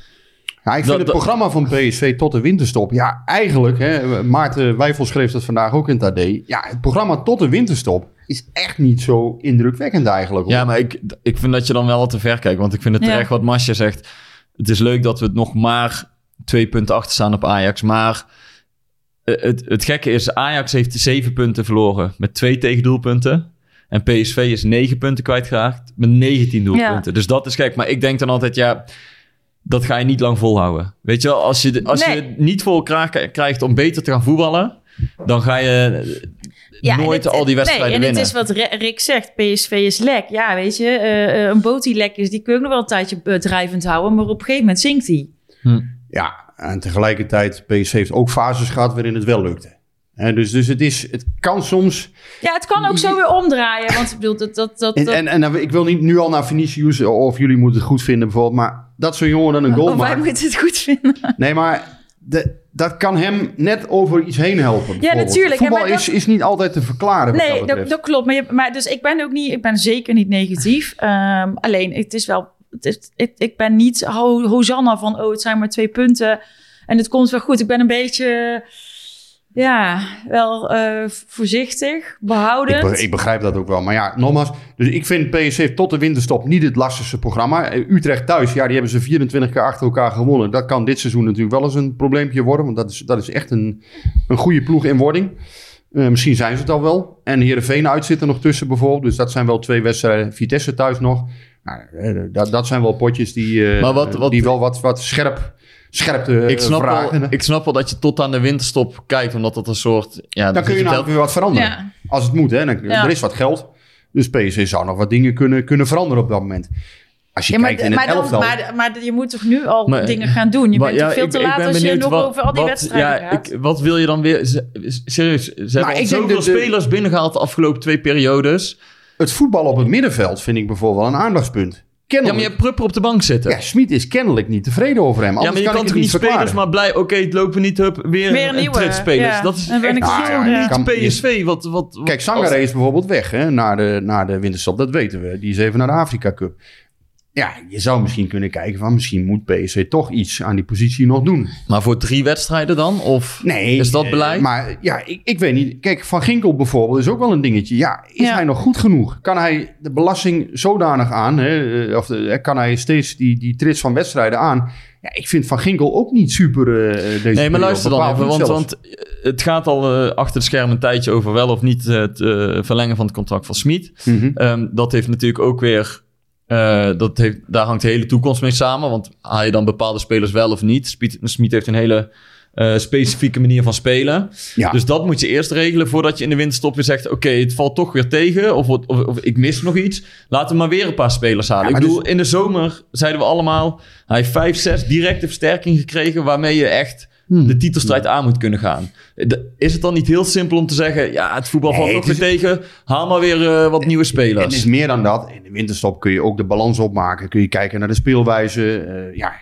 [0.64, 2.92] Ja, ik vind Dat- het programma van PSV tot de winterstop.
[2.92, 6.20] Ja, eigenlijk, hè, Maarten Wijfel schreef dat vandaag ook in het AD.
[6.46, 10.46] Ja, het programma tot de winterstop is echt niet zo indrukwekkend eigenlijk.
[10.46, 10.56] hoor.
[10.56, 12.60] Ja, maar ik, ik vind dat je dan wel wat te ver kijkt.
[12.60, 13.10] Want ik vind het Ja.
[13.12, 14.08] terecht wat Masja zegt.
[14.56, 16.12] Het is leuk dat we het nog maar
[16.46, 17.82] twee punten achter staan op Ajax.
[17.82, 18.26] Maar
[19.40, 23.52] het, het gekke is, Ajax heeft zeven punten verloren met twee tegendoelpunten.
[23.90, 27.14] En PSV is negen punten kwijtgeraakt met 19 doelpunten.
[27.14, 27.76] Dus dat is gek.
[27.76, 28.84] Maar ik denk dan altijd, ja,
[29.62, 30.94] dat ga je niet lang volhouden.
[31.02, 34.12] Weet je wel, als je, als je het niet voor elkaar krijgt om beter te
[34.12, 34.78] gaan voetballen...
[35.26, 36.04] dan ga je
[36.82, 38.22] eh, nooit het- al die wedstrijden nee, en winnen.
[38.22, 40.26] het is wat Ri- Rick zegt, PSV is lek.
[40.30, 42.74] Ja, weet je, eh, eh, een boot die lek is, die kun je ook nog
[42.74, 44.16] wel een tijdje eh, drijvend houden.
[44.16, 45.34] Maar op een gegeven moment zinkt die.
[46.10, 49.78] Ja, en tegelijkertijd, PSV heeft ook fases gehad waarin het wel lukte.
[50.34, 52.12] Dus, dus het, is, het kan soms...
[52.42, 53.94] Ja, het kan ook zo weer omdraaien.
[53.94, 54.56] Want ik bedoel, dat...
[54.56, 57.38] dat, dat, En, dat en, en dan- ik wil niet nu al naar Vinicius of
[57.38, 58.56] jullie moeten het goed vinden bijvoorbeeld.
[58.56, 60.26] Maar dat zo'n jongen dan een goal of wij maakt.
[60.26, 61.34] moeten het goed vinden.
[61.38, 64.86] Nee, maar de, dat kan hem net over iets heen helpen.
[65.00, 65.26] bijvoorbeeld.
[65.26, 67.36] natuurlijk, Voetbal dat- is, is niet altijd te verklaren.
[67.36, 68.26] Nee, dat klopt.
[68.26, 70.94] Maar, je, maar dus ik ben ook niet, ik ben zeker niet negatief.
[70.98, 75.32] Ehm, alleen, het is wel, het is, ik, ik ben niet ho, Hosanna van, oh,
[75.32, 76.40] het zijn maar twee punten
[76.86, 77.60] en het komt wel goed.
[77.60, 78.64] Ik ben een beetje,
[79.54, 82.84] ja, wel eh, voorzichtig, behoudend.
[82.84, 83.82] Ik, be- ik begrijp dat ook wel.
[83.82, 84.50] Maar ja, nogmaals.
[84.76, 87.70] Dus ik vind PSV tot de winterstop niet het lastigste programma.
[87.70, 90.52] Eh, Utrecht thuis, ja, die hebben ze 24 keer achter elkaar gewonnen.
[90.52, 92.66] Dat kan dit seizoen natuurlijk wel eens een probleempje worden.
[92.66, 93.84] Want dat is, dat is echt een,
[94.28, 95.32] een goede ploeg in wording.
[95.92, 97.20] Eh, misschien zijn ze het al wel.
[97.24, 99.04] En Heerenveen uit zit er nog tussen bijvoorbeeld.
[99.04, 100.34] Dus dat zijn wel twee wedstrijden.
[100.34, 101.24] Vitesse thuis nog.
[101.70, 104.80] Nou, eh, dat, dat zijn wel potjes die, eh, Maar wat- wat- die wel wat,
[104.82, 105.54] wat scherp,
[105.90, 107.20] scherpte ik, snap vragen.
[107.20, 110.22] wel, ik snap wel dat je tot aan de winterstop kijkt, omdat dat een soort...
[110.30, 111.70] Ja, Dan kun je namelijk weer wat veranderen.
[111.70, 111.92] Ja.
[112.08, 112.66] Als het moet, hè.
[112.66, 113.04] Dan, Ja.
[113.04, 113.66] Er is wat geld.
[114.12, 116.70] Dus PSV zou nog wat dingen kunnen, kunnen veranderen op dat moment.
[117.34, 118.40] Als je Ja, maar, kijkt in het dan, elftal...
[118.40, 120.72] maar, maar je moet toch nu al Maar- dingen gaan doen?
[120.72, 122.26] Je Maar bent ja, toch veel ik- te ik laat ben als je nog wat-
[122.26, 123.52] over al die wat- wedstrijden ja, gaat.
[123.52, 124.46] ik, wat wil je dan weer...
[125.06, 128.80] Serieus, ze hebben al ik denk zoveel dat de- spelers binnengehaald de afgelopen twee periodes.
[129.20, 131.84] Het voetbal op het middenveld vind ik bijvoorbeeld wel een aandachtspunt.
[132.08, 133.52] Ja, maar je hebt Prupper op de bank zitten.
[133.52, 135.32] Ja, Smit is kennelijk niet tevreden over hem.
[135.34, 136.56] Ja, Anders maar je kan, toch niet spelers verklaren.
[136.56, 136.96] maar blij...
[136.96, 139.36] Oké, het lopen niet, hup, weer, Weer een een nieuwe, tritsspelers.
[139.36, 139.42] ja.
[139.42, 140.60] Dat is echt ik Ah, zo- ja, ja.
[140.60, 141.44] niet kan- PSV.
[141.44, 144.78] Wat, wat, wat, Kijk, Sangare is bijvoorbeeld weg hè, naar, de, naar de winterstop.
[144.78, 145.40] Dat weten we.
[145.40, 146.54] Die is even naar de Afrika Cup.
[147.40, 148.94] Ja, je zou misschien kunnen kijken van...
[148.94, 151.48] misschien moet PSV toch iets aan die positie nog doen.
[151.68, 153.02] Maar voor drie wedstrijden dan?
[153.02, 153.78] Of Nee.
[153.78, 154.42] is dat eh, beleid?
[154.42, 155.80] maar ja, ik, ik weet niet.
[155.80, 157.76] Kijk, Van Ginkel bijvoorbeeld is ook wel een dingetje.
[157.78, 158.34] Ja, is Ja.
[158.34, 159.20] hij nog goed genoeg?
[159.22, 161.38] Kan hij de belasting zodanig aan?
[161.38, 164.72] Hè, eh, of de, kan hij steeds die, die trits van wedstrijden aan?
[165.02, 167.60] Ja, ik vind Van Ginkel ook niet super eh, deze Nee, maar periode.
[167.60, 168.92] luister dan even, want, want eh,
[169.24, 172.58] het gaat al eh, achter de schermen een tijdje over wel of niet het eh,
[172.62, 173.92] verlengen van het contract van Smit.
[174.06, 174.32] Mhm.
[174.34, 176.02] Ehm, dat heeft natuurlijk ook weer,
[176.50, 180.00] eh, dat heeft, daar hangt de hele toekomst mee samen, want haal je dan bepaalde
[180.00, 180.98] spelers wel of niet?
[181.24, 182.12] Smit, heeft een hele
[182.54, 184.30] eh, specifieke manier van spelen.
[184.56, 184.72] Ja.
[184.72, 187.54] Dus dat moet je eerst regelen voordat je in de winterstop weer zegt, oké, het
[187.54, 190.04] valt toch weer tegen of, of, of ik mis nog iets.
[190.30, 191.64] Laten we maar weer een paar spelers halen.
[191.64, 194.86] Ja, ik maar bedoel, dus- in de zomer zeiden we allemaal, hij heeft vijf, zes
[194.86, 197.48] directe versterking gekregen waarmee je echt Hmm.
[197.48, 198.90] de titelstrijd aan moet kunnen gaan.
[199.58, 201.12] Is het dan niet heel simpel om te zeggen...
[201.12, 202.62] ja, het voetbal valt Nee, weer tegen...
[202.86, 204.66] haal maar weer eh, wat nieuwe Het is spelers.
[204.66, 205.30] meer dan dat.
[205.36, 207.30] In de winterstop kun je ook de balans opmaken.
[207.30, 208.78] Kun je kijken naar de speelwijze.
[208.80, 209.34] Eh, ja,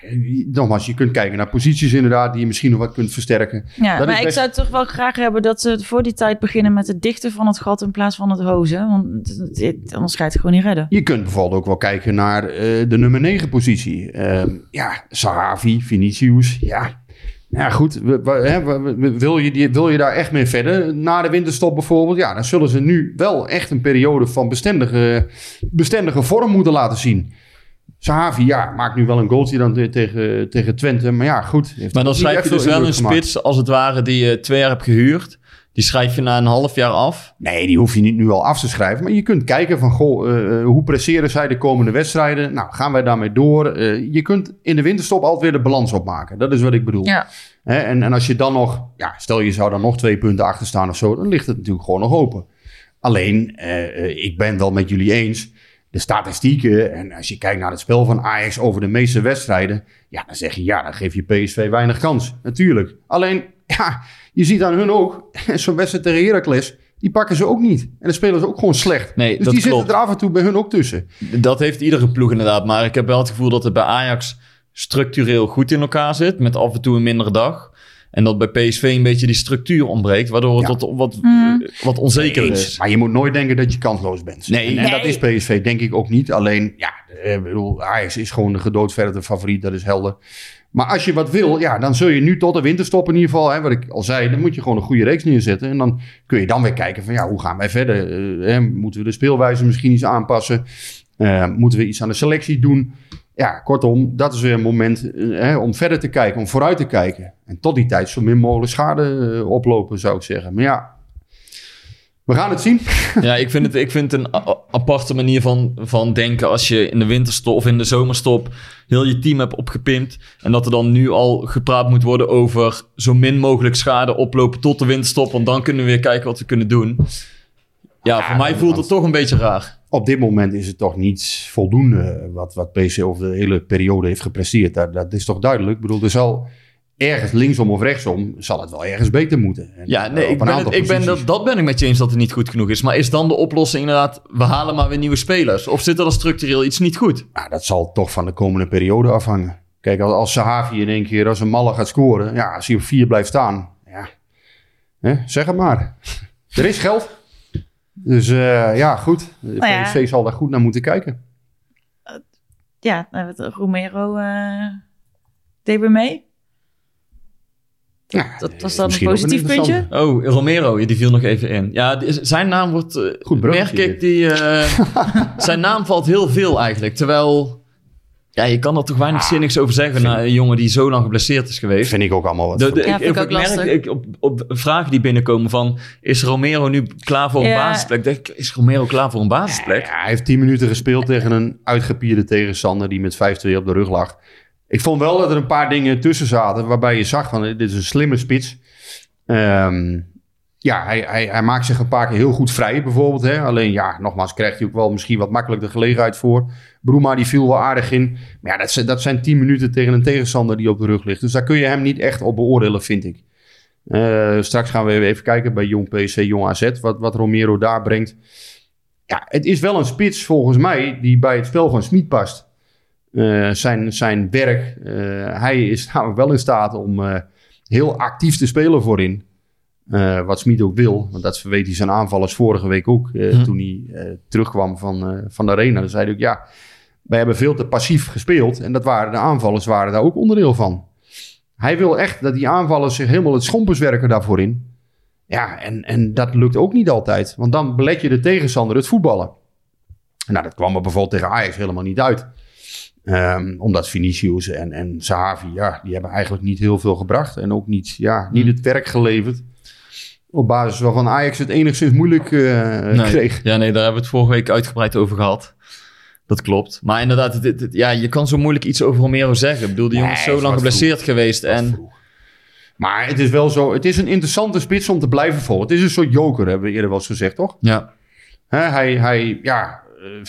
[0.51, 2.31] nogmaals, je kunt kijken naar posities inderdaad...
[2.31, 3.65] die je misschien nog wat kunt versterken.
[3.75, 6.13] Ja, Dat is maar ik best- zou toch wel graag hebben dat ze voor die
[6.13, 8.87] tijd beginnen met het dichten van het gat in plaats van het hozen.
[8.87, 10.85] Want het- het- anders ga je het gewoon niet redden.
[10.89, 14.11] Je kunt bijvoorbeeld ook wel kijken naar eh, de nummer 9 positie.
[14.11, 17.05] Ehm, ja, Sahavi, Vinicius, ja.
[17.49, 17.93] Ja, goed.
[18.01, 20.95] we- we- hè, we- we- wil, je die, wil je daar echt mee verder?
[20.95, 25.27] Na de winterstop bijvoorbeeld, ja, dan zullen ze nu wel echt een periode van bestendige,
[25.71, 27.33] bestendige vorm moeten laten zien.
[27.99, 31.11] Sahavi, ja, maakt nu wel een goaltje dan te- tegen, tegen Twente.
[31.11, 31.73] Maar ja, goed.
[31.77, 33.15] heeft Maar dan schrijf je dus wel een gemaakt.
[33.15, 35.39] spits, als het ware, die je twee jaar hebt gehuurd.
[35.77, 37.33] Die schrijf je na een half jaar af.
[37.37, 39.03] Nee, die hoef je niet nu al af te schrijven.
[39.03, 42.53] Maar je kunt kijken van, goh, eh, eh, hoe presteren zij de komende wedstrijden?
[42.53, 43.71] Nou, gaan wij daarmee door?
[43.71, 46.37] Eh, je kunt in de winterstop altijd weer de balans opmaken.
[46.37, 47.05] Dat is wat ik bedoel.
[47.05, 47.27] Ja.
[47.63, 50.45] Hè, en, en als je dan nog, ja, stel je zou dan nog twee punten
[50.45, 52.45] achter staan of zo, dan ligt het natuurlijk gewoon nog open.
[52.99, 53.59] Alleen,
[54.23, 55.51] ik ben wel met jullie eens.
[55.89, 59.83] De statistieken, en als je kijkt naar het spel van Ajax over de meeste wedstrijden,
[60.09, 62.35] ja, dan zeg je ja, dan geef je PSV weinig kans.
[62.43, 62.95] Natuurlijk.
[63.07, 64.01] Alleen, ja,
[64.33, 67.81] je ziet aan hun ook, zo'n wedstrijd tegen Heracles, die pakken ze ook niet.
[67.81, 69.15] En dan spelen ze ook gewoon slecht.
[69.15, 69.77] Nee, dus dat die klopt.
[69.77, 71.07] zitten er af en toe bij hun ook tussen.
[71.31, 72.65] Dat heeft iedere ploeg inderdaad.
[72.65, 74.37] Maar ik heb wel het gevoel dat het bij Ajax
[74.71, 76.39] structureel goed in elkaar zit.
[76.39, 77.71] Met af en toe een mindere dag.
[78.11, 80.29] En dat bij PSV een beetje die structuur ontbreekt.
[80.29, 80.87] Waardoor het Ja.
[80.87, 81.59] wat, wat, Mhm.
[81.83, 82.67] wat onzeker Eens.
[82.67, 82.77] is.
[82.77, 84.47] Maar je moet nooit denken dat je kansloos bent.
[84.47, 84.77] Nee.
[84.77, 86.31] en, en dat is PSV denk ik ook niet.
[86.31, 89.61] Alleen, ja, eh, ik bedoel, Ajax is gewoon de gedoodverde favoriet.
[89.61, 90.15] Dat is helder.
[90.77, 93.29] Maar als je wat wil, ja, dan zul je nu tot de winterstop in ieder
[93.29, 95.69] geval, hè, wat ik al zei, dan moet je gewoon een goede reeks neerzetten.
[95.69, 97.95] En dan kun je dan weer kijken van, ja, hoe gaan wij verder?
[97.95, 100.65] Eh, hè, moeten we de speelwijze misschien iets aanpassen?
[101.17, 102.93] Eh, moeten we iets aan de selectie doen?
[103.35, 106.77] Ja, kortom, dat is weer een moment eh, hè, om verder te kijken, om vooruit
[106.77, 107.33] te kijken.
[107.45, 110.53] En tot die tijd zo min mogelijk schade eh, oplopen, zou ik zeggen.
[110.53, 110.95] Maar ja,
[112.27, 112.79] we gaan het zien.
[113.21, 114.33] Ja, ik vind het, ik vind het een
[114.71, 118.49] aparte manier van, van denken als je in de winterstop of in de zomerstop
[118.87, 120.17] heel je team hebt opgepimpt.
[120.41, 124.59] En dat er dan nu al gepraat moet worden over zo min mogelijk schade oplopen
[124.59, 125.31] tot de winterstop.
[125.31, 126.99] Want dan kunnen we weer kijken wat we kunnen doen.
[128.03, 129.79] Ja, voor mij voelt het toch een beetje raar.
[129.89, 134.07] op dit moment is het toch niet voldoende wat, wat PC over de hele periode
[134.07, 134.73] heeft gepresteerd.
[134.73, 135.75] Dat, dat is toch duidelijk.
[135.75, 136.47] Ik bedoel, er zal
[136.97, 139.73] ergens linksom of rechtsom, zal het wel ergens beter moeten.
[139.77, 141.85] En, Ja, nee, eh, ik ben het, ik ben dat, dat ben ik met je
[141.85, 142.81] eens dat het niet goed genoeg is.
[142.81, 145.67] Maar is dan de oplossing inderdaad, we halen maar weer nieuwe spelers?
[145.67, 147.25] Of zit er dan structureel iets niet goed?
[147.33, 149.59] Nou, dat zal toch van de komende periode afhangen.
[149.81, 152.75] Kijk, als, als Sahavi in één keer als een malle gaat scoren, ja, als hij
[152.75, 154.09] op vier blijft staan, ja,
[154.99, 155.97] hè, zeg het maar.
[156.49, 157.09] er is geld.
[157.93, 159.19] Dus eh, ja, goed.
[159.39, 159.83] De Nou ja.
[159.83, 161.25] PSV zal daar goed naar moeten kijken.
[162.79, 164.67] Ja, Romero eh
[165.63, 166.26] deed weer mee.
[168.07, 169.87] Ja, Dat was eh, dan een positief puntje.
[169.89, 171.69] Oh, Romero, die viel nog even in.
[171.71, 174.79] Ja, zijn naam wordt, eh, Goed merk ik, die, eh,
[175.37, 176.95] zijn naam valt heel veel eigenlijk.
[176.95, 177.63] Terwijl,
[178.31, 181.03] ja, je kan er toch weinig zinnigs over zeggen naar een jongen die zo lang
[181.03, 181.89] geblesseerd is geweest.
[181.89, 182.59] Vind ik ook allemaal wat.
[182.59, 183.65] De, de- Ja, ik, vind ik ik ook merk lastig.
[183.65, 185.79] ik, op, op vragen die binnenkomen van...
[186.01, 188.03] is Romero nu klaar voor een basisplek?
[188.03, 189.85] Denk ik, is Romero klaar voor een basisplek?
[189.85, 193.19] Ja, hij heeft 10 minuten gespeeld tegen een uitgepierde tegenstander die met 5-2
[193.55, 194.15] op de rug lag.
[194.67, 197.61] Ik vond wel dat er een paar dingen tussen zaten waarbij je zag van dit
[197.61, 198.57] is een slimme spits.
[199.25, 199.99] Ehm,
[200.57, 203.21] ja, hij, hij, hij maakt zich een paar keer heel goed vrij bijvoorbeeld.
[203.21, 203.41] Hè?
[203.41, 206.51] Alleen ja, nogmaals krijgt hij ook wel misschien wat makkelijk de gelegenheid voor.
[206.81, 208.17] Broema die viel wel aardig in.
[208.41, 211.03] Maar ja, dat, zijn- dat zijn 10 minuten tegen een tegenstander die op de rug
[211.03, 211.21] ligt.
[211.21, 213.23] Dus daar kun je hem niet echt op beoordelen, vind ik.
[213.87, 217.81] Eh, straks gaan we even kijken bij Jong PC, Jong AZ, wat, wat Romero daar
[217.81, 218.15] brengt.
[219.05, 222.46] Ja, het is wel een spits volgens mij die bij het spel van Smit past.
[223.11, 224.93] Eh, zijn, zijn werk, eh,
[225.41, 227.19] hij is namelijk wel in staat om eh,
[227.67, 229.25] heel actief te spelen voorin.
[230.25, 233.09] Wat Smit ook wil, want dat weet hij zijn aanvallers vorige week ook.
[233.13, 233.43] eh, Hm.
[233.43, 235.79] Toen hij terugkwam van, van de arena.
[235.79, 236.47] Dan zei hij ook, ja,
[237.01, 238.59] wij hebben veel te passief gespeeld.
[238.59, 240.85] En dat waren de aanvallers waren daar ook onderdeel van.
[241.55, 244.65] Hij wil echt dat die aanvallers zich helemaal het schompers werken daarvoor in.
[245.25, 247.35] Ja, en, en dat lukt ook niet altijd.
[247.37, 249.29] Want dan belet je de tegenstander het voetballen.
[250.27, 252.27] Nou, dat kwam er bijvoorbeeld tegen Ajax helemaal niet uit.
[253.07, 257.37] Ehm, omdat Vinicius en, en Sahavi, ja, die hebben eigenlijk niet heel veel gebracht.
[257.37, 258.51] En ook niet, ja, niet Hmm.
[258.51, 259.41] het werk geleverd.
[260.29, 263.09] Op basis waarvan Ajax het enigszins moeilijk eh, Nee.
[263.09, 263.43] kreeg.
[263.43, 265.53] Ja, nee, daar hebben we het vorige week uitgebreid over gehad.
[266.25, 266.79] Dat klopt.
[266.83, 269.63] Maar inderdaad, het- het- het- ja, je kan zo moeilijk iets over Romero zeggen.
[269.63, 271.41] Ik bedoel, die jongen is zo lang geblesseerd geweest.
[271.41, 271.93] Wat En vroeg.
[272.77, 275.67] Maar het is wel zo, het is een interessante spits om te blijven volgen.
[275.67, 277.57] Het is een soort joker, hebben we eerder wel eens gezegd, toch?
[277.59, 277.93] ja,
[278.47, 280.25] hij, hij, ja, eh,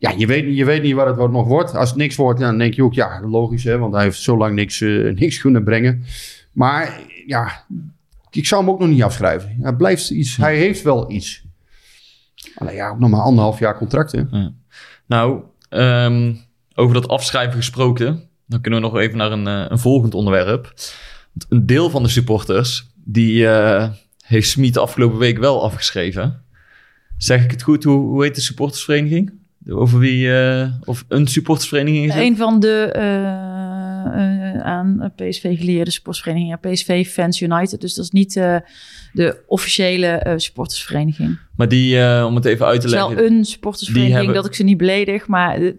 [0.00, 1.74] ja je, weet, niet- je weet niet wat het nog wordt.
[1.74, 4.36] Als het niks wordt, dan denk je ook, ja, logisch, hè, want hij heeft zo
[4.36, 6.04] lang niks, eh, niks kunnen brengen.
[6.52, 7.64] Maar ja,
[8.30, 9.56] ik zou hem ook nog niet afschrijven.
[9.60, 11.44] Hij, blijft iets, hij heeft wel iets.
[12.54, 14.22] Alleen ja, ook nog maar anderhalf jaar contract, hè.
[15.06, 16.34] Nou, ehm,
[16.74, 20.74] over dat afschrijven gesproken, dan kunnen we nog even naar een, eh, een volgend onderwerp.
[21.48, 23.88] Een deel van de supporters, die eh,
[24.24, 26.42] heeft Smit afgelopen week wel afgeschreven.
[27.16, 27.84] Zeg ik het goed?
[27.84, 29.32] Hoe heet de supportersvereniging?
[29.68, 32.14] Over wie, eh, of een supportersvereniging is?
[32.14, 32.90] Een van de...
[32.92, 36.58] eh, eh, aan PSV geleerde sportsvereniging.
[36.62, 37.80] Ja, PSV Fans United.
[37.80, 38.32] Dus dat is niet
[39.12, 41.38] de officiële sportersvereniging.
[41.56, 43.16] Maar die, om het even uit te Het is leggen...
[43.16, 45.26] wel een sportersvereniging hebben- dat ik ze niet beledig.
[45.26, 45.74] Maar Die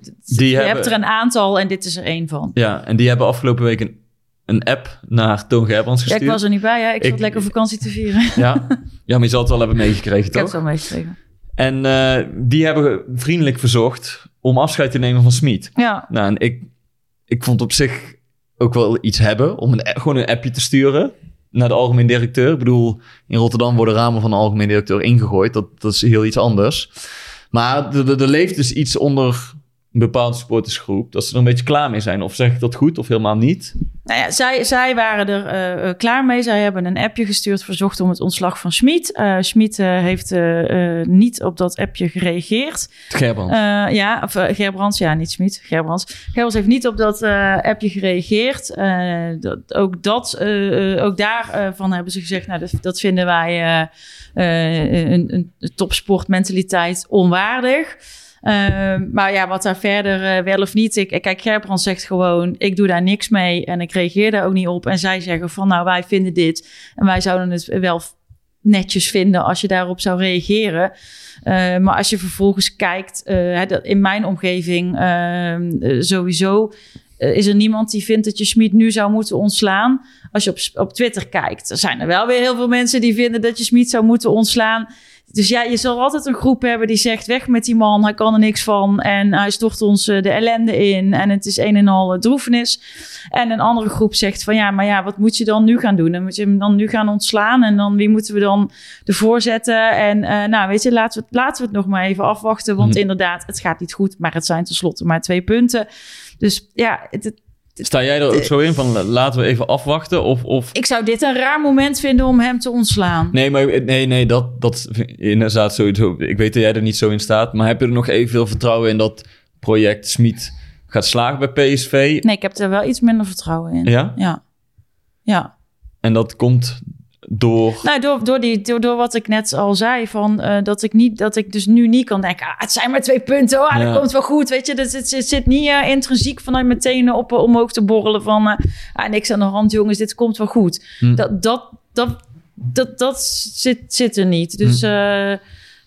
[0.49, 2.51] je hebben- hebt er een aantal en dit is er één van.
[2.53, 3.99] Ja, en die hebben afgelopen week een,
[4.45, 6.21] een app naar Toon Gerbrands Ja, gestuurd.
[6.21, 6.81] ik was er niet bij.
[6.81, 6.93] Hè?
[6.93, 8.21] Ik zat Ik- lekker vakantie te vieren.
[8.35, 8.67] Ja.
[9.05, 10.41] ja, maar je zal het wel hebben meegekregen, ik heb toch?
[10.43, 11.17] het wel meegekregen.
[11.55, 15.71] En eh, die hebben vriendelijk verzocht om afscheid te nemen van Smit.
[15.75, 16.63] Ja, Nou, en ik,
[17.25, 18.13] ik vond op zich
[18.57, 21.11] ook wel iets hebben om een, gewoon een appje te sturen
[21.49, 22.51] naar de algemeen directeur.
[22.51, 25.53] Ik bedoel, in Rotterdam worden ramen van de algemeen directeur ingegooid.
[25.53, 26.91] Dat, dat is heel iets anders.
[27.49, 29.51] Maar er- leeft dus iets onder
[29.93, 32.21] een bepaalde supportersgroep dat ze er een beetje klaar mee zijn.
[32.21, 33.73] Of zeg ik dat goed of helemaal niet?
[34.03, 36.41] Nou ja, zij, zij waren er eh, eh, klaar mee.
[36.41, 39.13] Zij hebben een appje gestuurd, verzocht om het ontslag van Schmid.
[39.13, 40.31] Eh Schmid eh, heeft
[41.07, 42.87] niet op dat appje gereageerd.
[43.09, 43.53] Gerbrands.
[43.53, 46.05] Eh, ja, of Gerbrands, ja, niet Schmid, Gerbrands.
[46.23, 48.75] Gerbrands heeft niet op dat eh, appje gereageerd.
[48.75, 53.25] Eh, dat, ook dat, eh, eh, ook daarvan hebben ze gezegd, nou, dat, dat vinden
[53.25, 57.97] wij eh, eh, een, een topsportmentaliteit onwaardig.
[58.41, 60.95] Eh, maar ja, wat daar verder eh, wel of niet.
[60.95, 64.53] Ik, kijk, Gerbrand zegt gewoon: ik doe daar niks mee en ik reageer daar ook
[64.53, 64.85] niet op.
[64.85, 68.01] En zij zeggen van: nou, wij vinden dit en wij zouden het wel
[68.61, 70.91] netjes vinden als je daarop zou reageren.
[71.43, 76.71] Eh, maar als je vervolgens kijkt, eh, in mijn omgeving eh, eh, sowieso
[77.17, 80.01] is er niemand die vindt dat je Smit nu zou moeten ontslaan.
[80.31, 83.13] Als je op, op Twitter kijkt, er zijn er wel weer heel veel mensen die
[83.13, 84.87] vinden dat je Smit zou moeten ontslaan.
[85.33, 88.13] Dus ja, je zal altijd een groep hebben die zegt: weg met die man, hij
[88.13, 88.99] kan er niks van.
[88.99, 91.13] En hij stort ons eh, de ellende in.
[91.13, 92.81] En het is een en al eh, droefenis.
[93.29, 95.95] En een andere groep zegt: van ja, maar ja, wat moet je dan nu gaan
[95.95, 96.11] doen?
[96.11, 97.63] Dan moet je hem dan nu gaan ontslaan.
[97.63, 98.71] En dan wie moeten we dan
[99.03, 99.91] ervoor zetten?
[99.91, 102.75] En eh, nou, weet je, laten we, het- laten we het nog maar even afwachten.
[102.75, 102.99] Want Hm.
[102.99, 104.15] inderdaad, het gaat niet goed.
[104.19, 105.87] Maar het zijn tenslotte maar twee punten.
[106.37, 107.41] Dus ja, het,
[107.83, 110.23] Sta jij er ook zo in van laten we even afwachten?
[110.23, 110.69] Of, of...
[110.73, 113.29] ik zou dit een raar moment vinden om hem te ontslaan.
[113.31, 116.15] Nee, maar nee, nee, dat, dat inderdaad sowieso.
[116.17, 117.53] Ik weet dat jij er niet zo in staat.
[117.53, 119.25] Maar heb je er nog evenveel vertrouwen in dat
[119.59, 120.51] project Smit
[120.87, 122.19] gaat slagen bij PSV?
[122.23, 123.83] Nee, ik heb er wel iets minder vertrouwen in.
[123.85, 124.13] Ja?
[124.15, 124.43] Ja.
[125.21, 125.57] Ja.
[125.99, 126.81] En dat komt
[127.29, 127.79] door...
[127.83, 130.93] Nou, door, door, die, door, door wat ik net al zei, van, eh, dat, ik
[130.93, 133.71] niet, dat ik dus nu niet kan denken, ah, het zijn maar twee punten, oh,
[133.71, 133.83] ah, Ja.
[133.85, 134.75] dat komt wel goed, weet je.
[134.75, 138.57] Dat, het, het zit niet eh, intrinsiek vanuit meteen op, eh, omhoog te borrelen van,
[138.93, 140.85] ah, niks aan de hand, jongens, dit komt wel goed.
[140.99, 141.15] Hm.
[141.15, 143.21] Dat, dat, dat, dat, dat
[143.53, 144.57] zit, zit er niet.
[144.57, 145.33] Dus eh,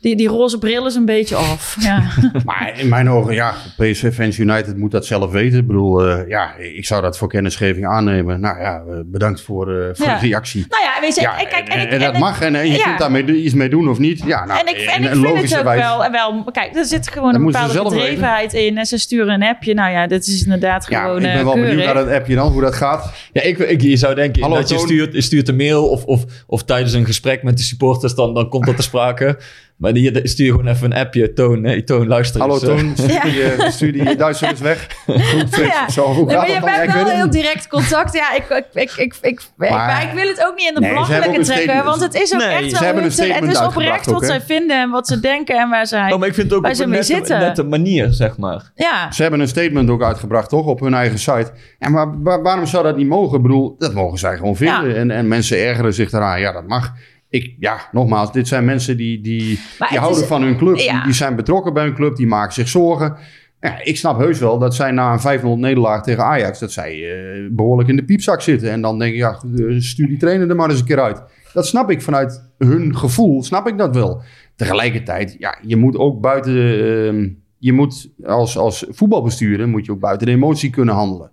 [0.05, 1.77] die, die roze bril is een beetje af.
[1.81, 2.03] Ja.
[2.45, 5.59] Maar in mijn ogen, ja, PSV Fans United moet dat zelf weten.
[5.59, 8.41] Ik bedoel, eh, ja, ik zou dat voor kennisgeving aannemen.
[8.41, 10.19] Nou ja, eh, bedankt voor, eh, voor Ja.
[10.19, 10.67] de reactie.
[10.69, 12.55] nou ja, weet je, Ja, en, kijk, en, en, ik- en dat en- mag en,
[12.55, 12.85] en je ja.
[12.85, 14.23] kunt daarmee iets mee doen of niet.
[14.27, 16.45] Ja, nou, en ik, en ik vind het ook wel, wel...
[16.53, 18.79] Kijk, er zit gewoon Dat een bepaalde gedrevenheid in.
[18.79, 19.75] En ze sturen een appje.
[19.75, 22.53] Nou ja, dat is inderdaad Ja, gewoon ik ben wel benieuwd naar dat appje dan,
[22.53, 23.13] hoe dat gaat.
[23.33, 26.05] Ja, ik, ik, je zou denken Hallo, dat je stuurt, je stuurt een mail of,
[26.05, 29.39] of, of tijdens een gesprek met de supporters, dan, dan komt dat te sprake.
[29.77, 31.33] Maar die, stuur gewoon even een appje.
[31.33, 32.69] Toon, nee, Toon, luister Hallo eens, eh.
[32.69, 34.87] Toon, stuur die, stuur die Duitser eens weg.
[35.07, 35.89] Goed, Ja.
[35.89, 38.15] zo, hoe Nee, maar je bent wel heel direct contact.
[38.15, 40.81] Ja, ik, ik, ik, ik, ik, Maar- maar ik wil het ook niet in de
[40.81, 41.85] Nee, belachelijke trekken.
[41.85, 44.21] Want het is ook Nee, echt ze wel hebben hun Het statement is uitgebracht oprecht
[44.21, 46.57] wat zij vinden en wat ze denken en waar zij Oh, maar ik vind het
[46.57, 47.39] ook waar op ze een mee nette, zitten.
[47.39, 48.71] nette manier, zeg maar.
[48.75, 50.67] Ja, Ze hebben een statement ook uitgebracht, toch?
[50.67, 51.51] Op hun eigen site.
[51.79, 53.37] Ja, maar wa- waarom zou dat niet mogen?
[53.37, 54.89] Ik bedoel, dat mogen zij gewoon vinden.
[54.89, 54.95] Ja.
[54.95, 56.41] En, en mensen ergeren zich daaraan.
[56.41, 56.93] Ja, dat mag.
[57.35, 59.43] Ik, ja, nogmaals, dit zijn mensen die, die,
[59.89, 60.77] die houden is- van hun club.
[60.77, 60.93] ja.
[60.95, 62.17] Die, die zijn betrokken bij hun club.
[62.17, 63.17] Die maken zich zorgen.
[63.61, 66.59] Ja, ik snap heus wel dat zij na een 500 nederlaag tegen Ajax...
[66.59, 68.71] dat zij eh, behoorlijk in de piepzak zitten.
[68.71, 71.23] En dan denk ik, ja, eh, stuur die trainer er maar eens een keer uit.
[71.53, 74.23] Dat snap ik vanuit hun gevoel, snap ik dat wel.
[74.57, 76.55] Tegelijkertijd, ja, je moet ook buiten...
[76.57, 81.31] ehm, je moet als, als voetbalbestuurder moet je ook buiten de emotie kunnen handelen.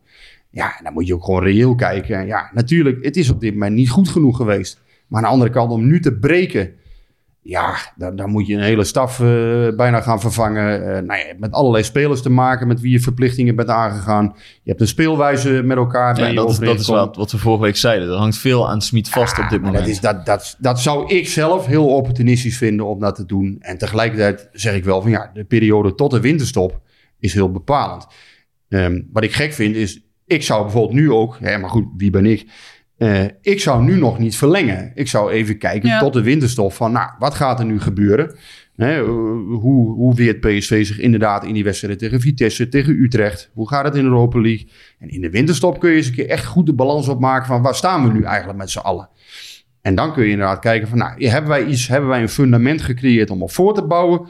[0.50, 2.18] Ja, dan moet je ook gewoon reëel kijken.
[2.18, 4.82] En Ja, natuurlijk, het is op dit moment niet goed genoeg geweest.
[5.12, 6.72] Maar aan de andere kant, om nu te breken...
[7.44, 10.96] Ja, dan, dan moet je een hele staf eh, bijna gaan vervangen.
[10.96, 14.36] Eh, nou ja, met allerlei spelers te maken met wie je verplichtingen bent aangegaan.
[14.36, 16.20] Je hebt een speelwijze met elkaar.
[16.20, 18.10] Ja, dat, is, dat is wat, wat we vorige week zeiden.
[18.10, 19.80] Er hangt veel aan Smit vast op dit Maar moment.
[19.80, 23.58] Dat, is, dat, dat, dat zou ik zelf heel opportunistisch vinden om dat te doen.
[23.60, 26.82] En tegelijkertijd zeg ik wel van ja, de periode tot de winterstop
[27.20, 28.08] is heel bepalend.
[28.70, 32.10] Ehm, wat ik gek vind is, ik zou bijvoorbeeld nu ook, hè, maar goed, wie
[32.10, 32.46] ben ik?
[33.02, 34.92] Eh, ik zou nu nog niet verlengen.
[34.96, 36.00] Ik zou even kijken Ja.
[36.00, 38.36] tot de winterstop van, nou, wat gaat er nu gebeuren?
[38.76, 39.06] Hè, eh,
[39.60, 43.50] hoe, hoe weert PSV zich inderdaad in die wedstrijden tegen Vitesse, tegen Utrecht?
[43.54, 44.68] Hoe gaat het in de Europa League?
[45.00, 47.62] En in de winterstop kun je eens een keer echt goed de balans opmaken van
[47.62, 49.10] waar staan we nu eigenlijk met z'n allen?
[49.82, 52.82] En dan kun je inderdaad kijken van, nou, hebben wij iets, hebben wij een fundament
[52.82, 54.28] gecreëerd om op voor te bouwen?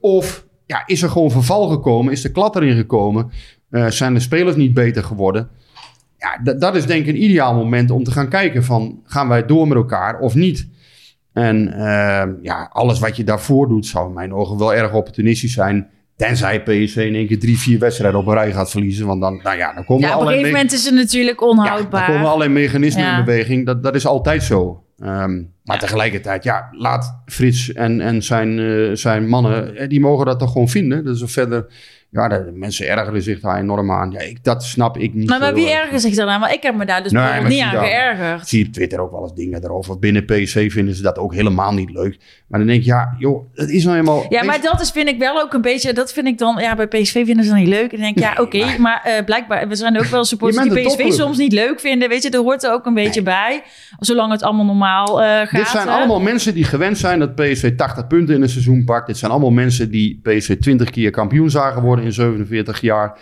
[0.00, 2.12] Of ja, is er gewoon verval gekomen?
[2.12, 3.30] Is er klad erin gekomen?
[3.70, 5.48] Eh, zijn de spelers niet beter geworden?
[6.18, 9.00] Ja, dat- dat is denk ik een ideaal moment om te gaan kijken van...
[9.04, 10.68] gaan wij door met elkaar of niet?
[11.32, 15.52] En eh, ja, alles wat je daarvoor doet zou in mijn ogen wel erg opportunistisch
[15.52, 15.88] zijn...
[16.16, 19.06] Tenzij PSV in één keer drie, vier wedstrijden op een rij gaat verliezen.
[19.06, 21.40] Want dan, nou ja, dan komen Ja, op een gegeven me- moment is het natuurlijk
[21.40, 22.06] ja, onhoudbaar.
[22.06, 23.18] dan komen allerlei mechanismen Ja.
[23.18, 23.66] in beweging.
[23.66, 24.84] Dat, dat is altijd zo.
[24.98, 30.26] Ehm, maar tegelijkertijd, ja, laat Frits en, en zijn, eh, zijn mannen, eh, die mogen
[30.26, 31.04] dat toch gewoon vinden.
[31.04, 31.66] Dus of verder,
[32.16, 34.10] ja, de, de mensen ergeren zich daar enorm aan.
[34.10, 35.28] Ja, ik, dat snap ik niet.
[35.28, 36.40] maar, wie ergert zich dan aan?
[36.40, 38.48] Want ik heb me daar dus Nee, niet aan dan- geërgerd.
[38.48, 39.98] Zie op Twitter ook wel eens dingen erover.
[39.98, 42.18] Binnen PSV vinden ze dat ook helemaal niet leuk.
[42.46, 44.26] Maar dan denk je, ja, joh, het is nou eenmaal...
[44.28, 45.92] Ja, maar dat is, vind ik wel ook een beetje...
[45.92, 46.56] Dat vind ik dan...
[46.60, 47.92] Ja, bij PSV vinden ze dan niet leuk.
[47.92, 48.58] En dan denk ik, ja, oké.
[48.58, 49.68] maar- maar eh, blijkbaar...
[49.68, 52.08] We zijn ook wel supporters Je die PSV soms niet leuk vinden.
[52.08, 53.62] Weet je, er hoort er ook een beetje bij.
[53.98, 55.50] Zolang het allemaal normaal eh, gaat.
[55.50, 55.94] Dit zijn hè.
[55.94, 59.06] allemaal mensen die gewend zijn dat PSV 80 punten in een seizoen pakt.
[59.06, 63.18] Dit zijn allemaal mensen die PSV 20 keer kampioen zagen worden in 47 jaar.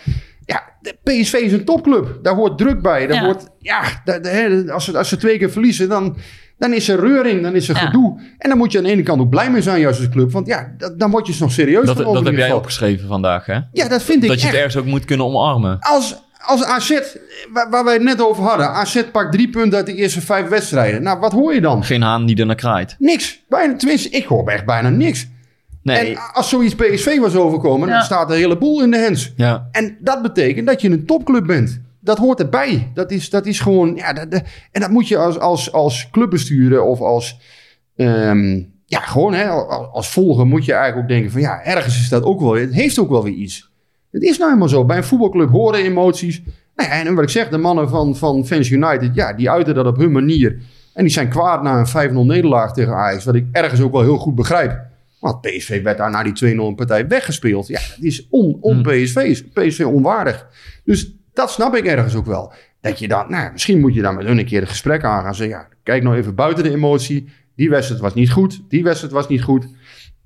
[0.46, 2.18] Ja, de PSV is een topclub.
[2.22, 3.06] Daar hoort druk bij.
[3.06, 3.24] Daar Ja.
[3.24, 6.16] hoort, ja, hè, als, ze, als ze twee keer verliezen, dan,
[6.58, 7.80] dan is er reuring, dan is er Ja.
[7.80, 8.20] gedoe.
[8.38, 10.32] En dan moet je aan de ene kant ook blij mee zijn, juist als club.
[10.32, 12.56] Want ja, da- dan word je nog serieus Dat, dat heb jij geval.
[12.56, 13.58] opgeschreven vandaag, hè?
[13.72, 15.76] Ja, dat vind ik Dat je het ergens ook moet kunnen omarmen.
[15.80, 16.16] Als,
[16.46, 16.98] als AZ,
[17.52, 18.68] waar, waar wij het net over hadden.
[18.70, 21.02] AZ pakt drie punten uit de eerste vijf wedstrijden.
[21.02, 21.84] Nou, wat hoor je dan?
[21.84, 22.96] Geen haan die er naar kraait.
[22.98, 23.42] Niks.
[23.48, 25.26] Bijna, tenminste, ik hoor echt bijna niks.
[25.84, 27.94] Nee, En als zoiets PSV was overkomen, Ja.
[27.94, 29.32] dan staat de hele boel in de hens.
[29.36, 29.68] ja.
[29.72, 31.80] En dat betekent dat je een topclub bent.
[32.00, 32.90] Dat hoort erbij.
[32.94, 33.94] Dat is, dat is gewoon.
[33.96, 37.38] Ja, dat, dat- en dat moet je als, als, als clubbestuurder of als.
[37.96, 42.00] ehm, ja, gewoon hè, als, als volger moet je eigenlijk ook denken: van ja, ergens
[42.00, 42.54] is dat ook wel.
[42.54, 43.70] Het heeft ook wel weer iets.
[44.10, 44.84] Het is nou helemaal zo.
[44.84, 46.42] Bij een voetbalclub horen emoties.
[46.76, 49.74] Nou ja, en wat ik zeg, de mannen van, van Fans United, ja, die uiten
[49.74, 50.58] dat op hun manier.
[50.94, 53.24] En die zijn kwaad na een 5-0 nederlaag tegen Ajax.
[53.24, 54.80] Wat ik ergens ook wel heel goed begrijp.
[55.24, 57.66] Want PSV werd daar na die 2-0 partij weggespeeld.
[57.66, 60.46] Ja, dat is on, on PSV, PSV onwaardig.
[60.84, 62.52] Dus dat snap ik ergens ook wel.
[62.80, 65.34] Dat je dan, nou, misschien moet je dan met hun een keer een gesprek aangaan.
[65.34, 67.28] Zeggen, ja, kijk nou even buiten de emotie.
[67.56, 68.62] Die wedstrijd was niet goed.
[68.68, 69.66] Die wedstrijd was niet goed.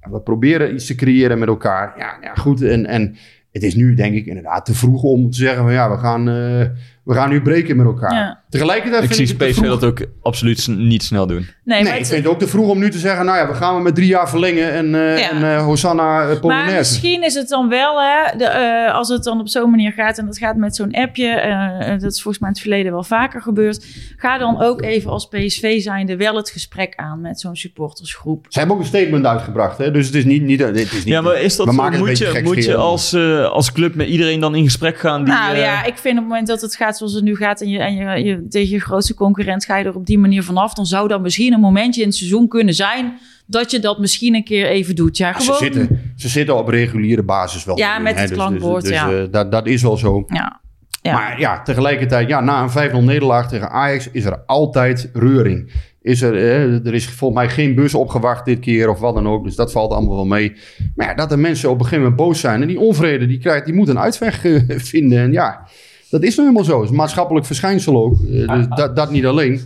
[0.01, 1.94] En we proberen iets te creëren met elkaar.
[1.99, 2.62] Ja, ja goed.
[2.62, 3.16] En, en
[3.53, 6.28] het is nu denk ik inderdaad te vroeg om te zeggen van ja, we gaan,
[6.28, 6.66] eh,
[7.05, 8.14] we gaan nu breken met elkaar.
[8.14, 8.44] Ja.
[8.49, 11.46] Tegelijkertijd Ik vind zie PSV dat ook absoluut niet snel doen.
[11.69, 13.49] Nee, Nee, ik het- vind het ook te vroeg om nu te zeggen, nou ja,
[13.49, 15.31] we gaan we met drie jaar verlengen en, eh Ja.
[15.31, 19.25] en eh, Hosanna uh, Maar misschien is het dan wel, hè, de, eh, als het
[19.25, 22.39] dan op zo'n manier gaat en dat gaat met zo'n appje, eh, dat is volgens
[22.39, 23.87] mij in het verleden wel vaker gebeurd.
[24.16, 28.47] Ga dan ook even als PSV zijnde wel het gesprek aan met zo'n supportersgroep.
[28.49, 29.91] Ze hebben ook een statement uitgebracht, hè?
[29.91, 30.43] dus het is niet...
[30.43, 31.79] niet, het is niet Ja, maar is dat we zo?
[31.79, 33.14] maken het een Moet je, moet je als,
[33.51, 35.25] als club met iedereen dan in gesprek gaan?
[35.25, 37.61] Die, nou ja, ik vind op het moment dat het gaat zoals het nu gaat
[37.61, 40.43] en je, en je, je tegen je grootste concurrent ga je er op die manier
[40.43, 43.98] vanaf, dan zou dat misschien een momentje in het seizoen kunnen zijn dat je dat
[43.98, 45.16] misschien een keer even doet.
[45.16, 47.78] Ja, ze, zitten, ze zitten op reguliere basis wel.
[47.78, 49.11] Ja, met hè, het dus- dus, dus, ja.
[49.11, 50.24] eh, dat, dat is wel zo.
[50.26, 50.61] Ja.
[51.02, 51.12] Ja.
[51.12, 55.72] Maar ja, tegelijkertijd, ja, na een 5-0 nederlaag tegen Ajax is er altijd reuring.
[56.02, 59.28] Is er, eh, er is volgens mij geen bus opgewacht dit keer of wat dan
[59.28, 59.44] ook.
[59.44, 60.56] Dus dat valt allemaal wel mee.
[60.94, 62.62] Maar ja, dat de mensen op een gegeven moment boos zijn.
[62.62, 65.18] En die onvrede, die, krijgt, die moet een uitweg eh, vinden.
[65.18, 65.68] En ja,
[66.11, 66.74] dat is nou helemaal zo.
[66.74, 68.26] Het is een maatschappelijk verschijnsel ook.
[68.26, 69.61] Dus dat, dat niet alleen.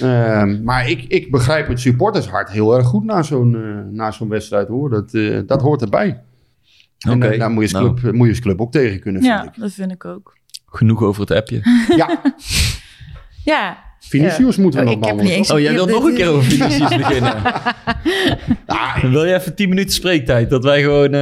[0.00, 3.60] Ehm, maar ik, ik begrijp het supportershart heel erg goed na zo'n eh,
[3.96, 4.90] na zo'n wedstrijd hoor.
[4.90, 6.20] Dat, eh, dat hoort erbij.
[6.98, 7.96] En Oké, daar- daar moet je, als nou.
[8.00, 9.50] club, moet je als club ook tegen kunnen, vind ja, ik.
[9.60, 10.36] dat vind ik ook.
[10.66, 11.60] Genoeg over het appje.
[11.96, 12.20] Ja,
[13.44, 15.24] Ja, Vinicius moeten we Oh, nog ik heb behandelen.
[15.24, 15.56] niet eens- toch?
[15.56, 17.34] Oh, jij wil nog een keer over Vinicius beginnen?
[18.66, 20.50] Ah, Dan wil je even 10 minuten spreektijd.
[20.50, 21.14] Dat wij gewoon...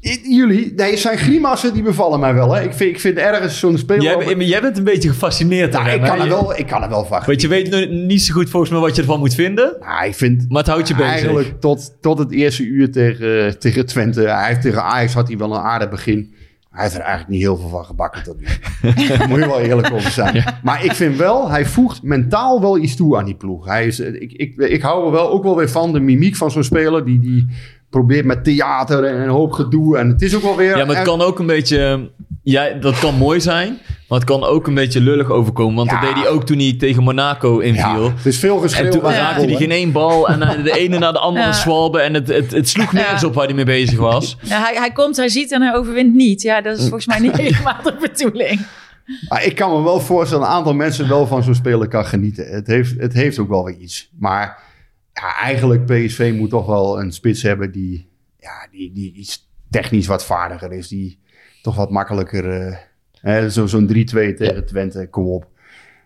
[0.00, 2.54] eh, jullie, nee, zijn grimassen die bevallen mij wel.
[2.54, 2.62] Hè.
[2.62, 4.02] Ik, vind, ik vind ergens zo'n speler...
[4.02, 6.22] jij, jij bent een beetje gefascineerd door Nou, ik, kan hè?
[6.22, 8.80] er wel, ik kan er wel van Want je weet niet zo goed volgens mij
[8.80, 9.76] wat je ervan moet vinden.
[9.80, 11.10] Nou, ik vind Maar het houdt je bezig.
[11.10, 14.20] eigenlijk tot, tot het eerste uur tegen, tegen Twente.
[14.20, 16.34] Hij heeft tegen Ajax had hij wel een aardig begin.
[16.70, 18.46] Hij heeft er eigenlijk niet heel veel van gebakken tot nu.
[19.08, 20.44] Daar moet je wel eerlijk over zijn.
[20.62, 23.66] Maar ik vind wel, hij voegt mentaal wel iets toe aan die ploeg.
[23.66, 26.50] Hij is, ik, ik, ik hou er wel ook wel weer van de mimiek van
[26.50, 27.04] zo'n speler.
[27.04, 27.48] Die, die
[27.90, 29.98] probeert met theater en een hoop gedoe.
[29.98, 30.76] En het is ook wel weer...
[30.76, 32.10] Ja, maar het kan ook een beetje...
[32.42, 33.78] Ja, dat kan mooi zijn.
[34.08, 35.76] Maar het kan ook een beetje lullig overkomen.
[35.76, 36.00] Want Ja.
[36.00, 38.12] dat deed hij ook toen hij tegen Monaco ja, inviel.
[38.16, 38.84] het is veel geschreeuw.
[38.84, 40.28] En toen geen raakte hij geen één bal.
[40.28, 41.52] En hij de ene naar de andere Ja.
[41.52, 42.00] zwalbe.
[42.00, 44.36] En het, het, het sloeg nergens op waar hij mee bezig was.
[44.42, 46.42] Ja, hij, hij komt, hij ziet en hij overwint niet.
[46.42, 48.60] Ja, dat is volgens mij niet helemaal de bedoeling.
[49.28, 52.04] Maar ik kan me wel voorstellen dat een aantal mensen wel van zo'n speler kan
[52.04, 52.46] genieten.
[52.48, 54.10] Het heeft, het heeft ook wel weer iets.
[54.18, 54.58] Maar
[55.20, 58.08] ja, eigenlijk PSV moet toch wel een spits hebben die,
[58.40, 60.88] ja, die, die iets technisch wat vaardiger is.
[60.88, 61.18] Die
[61.62, 62.50] toch wat makkelijker...
[62.50, 62.76] eh,
[63.20, 65.46] hè, zo, zo'n 3-2 tegen Twente, kom op.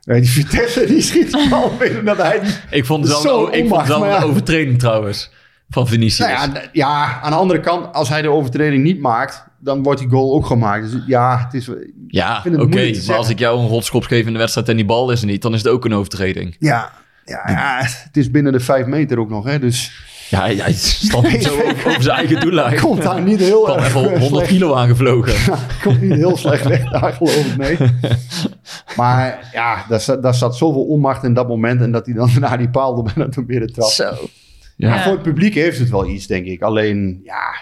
[0.02, 2.40] Eh, die Vitesse die schiet bal binnen dat hij...
[2.70, 5.30] Ik vond het wel, ik vond wel een overtreding trouwens.
[5.68, 6.28] van Vinicius.
[6.28, 10.00] Nou ja, ja, aan de andere kant, als hij de overtreding niet maakt, dan wordt
[10.00, 10.90] die goal ook gemaakt.
[10.90, 11.70] Dus ja, het is...
[12.08, 12.92] Ja, oké.
[13.06, 15.26] Maar als ik jou een rotschop geef in de wedstrijd en die bal is er
[15.26, 16.56] niet, dan is het ook een overtreding.
[16.58, 16.92] Ja,
[17.32, 19.58] ja, ja, het is binnen de vijf meter ook nog, hè.
[19.58, 19.92] Dus
[20.28, 22.80] Ja, hij, hij stapt niet zo over, over zijn eigen doellijn.
[22.80, 25.58] komt daar niet heel erg even eh, 100 slecht kilo aangevlogen.
[25.82, 27.76] komt niet heel slecht weg daar, geloof ik, nee.
[28.96, 31.80] Maar ja, daar zat, daar zat zoveel onmacht in dat moment.
[31.80, 33.88] En dat hij dan naar die paal er bijna door binnen trap.
[33.88, 34.14] Zo.
[34.76, 35.02] Ja.
[35.02, 36.62] Voor het publiek heeft het wel iets, denk ik.
[36.62, 37.54] Alleen, ja,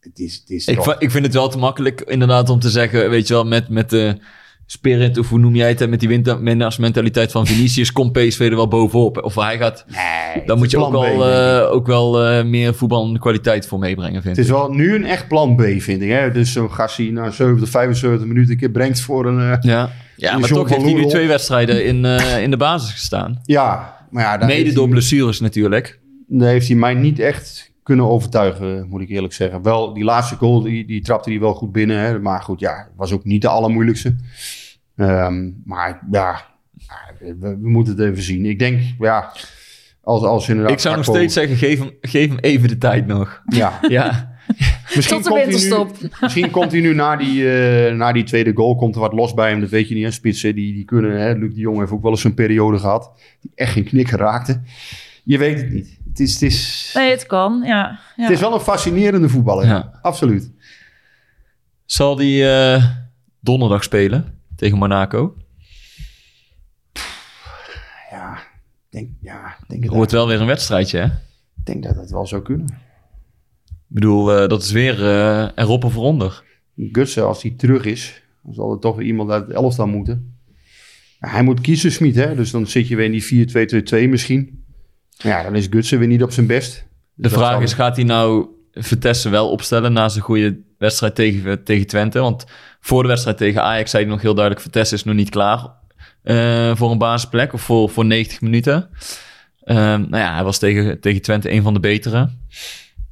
[0.00, 3.10] het is, het is Ik, ik vind het wel te makkelijk inderdaad om te zeggen,
[3.10, 4.18] weet je wel, met, met de
[4.66, 6.08] spirit, of hoe noem jij het, met die
[6.40, 9.22] winnaarsmentaliteit van Vinicius, komt PSV er wel bovenop.
[9.24, 11.62] Of hij gaat, Nee, dan moet je ook plan B, wel, ik.
[11.66, 14.56] eh, ook wel eh, meer voetbalkwaliteit voor meebrengen, vind Het is ik.
[14.56, 16.08] wel nu een echt plan B, vind ik.
[16.10, 16.30] Hè?
[16.30, 19.38] Dus zo'n gast die na 70, 75 minuten een keer brengt voor een...
[19.40, 22.90] eh, Ja, ja maar toch heeft hij nu twee wedstrijden in, eh, in de basis
[22.90, 23.40] gestaan.
[23.44, 26.00] ja, maar ja, Mede heeft door hij- blessures natuurlijk.
[26.26, 29.62] daar heeft hij mij niet echt kunnen overtuigen, moet ik eerlijk zeggen.
[29.62, 31.98] Wel, die laatste goal, die, die trapte hij wel goed binnen.
[31.98, 32.18] Hè?
[32.18, 34.16] Maar goed, ja, was ook niet de allermoeilijkste.
[34.96, 36.44] Ehm, maar ja,
[37.18, 38.44] we, we moeten het even zien.
[38.44, 39.32] Ik denk, ja,
[40.02, 40.72] als, als inderdaad...
[40.72, 43.42] Ik zou nog steeds zeggen, geef hem, geef hem even de tijd nog.
[43.46, 44.36] Ja, Ja,
[44.94, 46.20] misschien Tot de komt hij nu- winterstop.
[46.20, 49.34] Misschien komt hij nu na die, eh, na die tweede goal, komt er wat los
[49.34, 49.60] bij hem.
[49.60, 50.04] Dat weet je niet.
[50.04, 50.10] Hè?
[50.10, 51.20] Spitsen, die, die kunnen...
[51.20, 51.32] Hè?
[51.32, 53.12] Luc de Jong heeft ook wel eens een periode gehad.
[53.40, 54.60] Die echt geen knikker raakte.
[55.24, 55.98] Je weet het niet.
[56.14, 57.98] Het is, het is, Nee, het kan, ja.
[58.16, 58.22] ja.
[58.22, 59.66] het is wel een fascinerende voetballer.
[59.66, 59.98] Ja.
[60.02, 60.50] Absoluut.
[61.84, 62.84] zal die eh,
[63.40, 65.34] donderdag spelen tegen Monaco?
[68.10, 71.04] Ja, ik denk, ja, ik denk, het Wordt wel weer een wedstrijdje, hè?
[71.04, 72.66] ik denk dat het wel zou kunnen.
[73.66, 76.42] Ik bedoel, eh, dat is weer eh erop of eronder.
[76.76, 80.36] Gutsen, als hij terug is, dan zal er toch weer iemand uit het elftal moeten.
[81.18, 82.34] Hij moet kiezen, Smit, hè?
[82.34, 83.48] Dus dan zit je weer in die
[84.06, 84.63] 4-2-2-2 misschien.
[85.16, 86.86] Ja, dan is Gutsen weer niet op zijn best.
[87.14, 91.64] De vraag zal- is, gaat hij nou Vitesse wel opstellen na zijn goede wedstrijd tegen,
[91.64, 92.18] tegen Twente?
[92.20, 92.44] Want
[92.80, 94.64] voor de wedstrijd tegen Ajax zei hij nog heel duidelijk...
[94.64, 95.68] Vitesse is nog niet klaar
[96.22, 98.90] eh, voor een basisplek of voor, voor 90 minuten.
[99.60, 102.28] Ehm, nou ja, hij was tegen, tegen Twente een van de betere.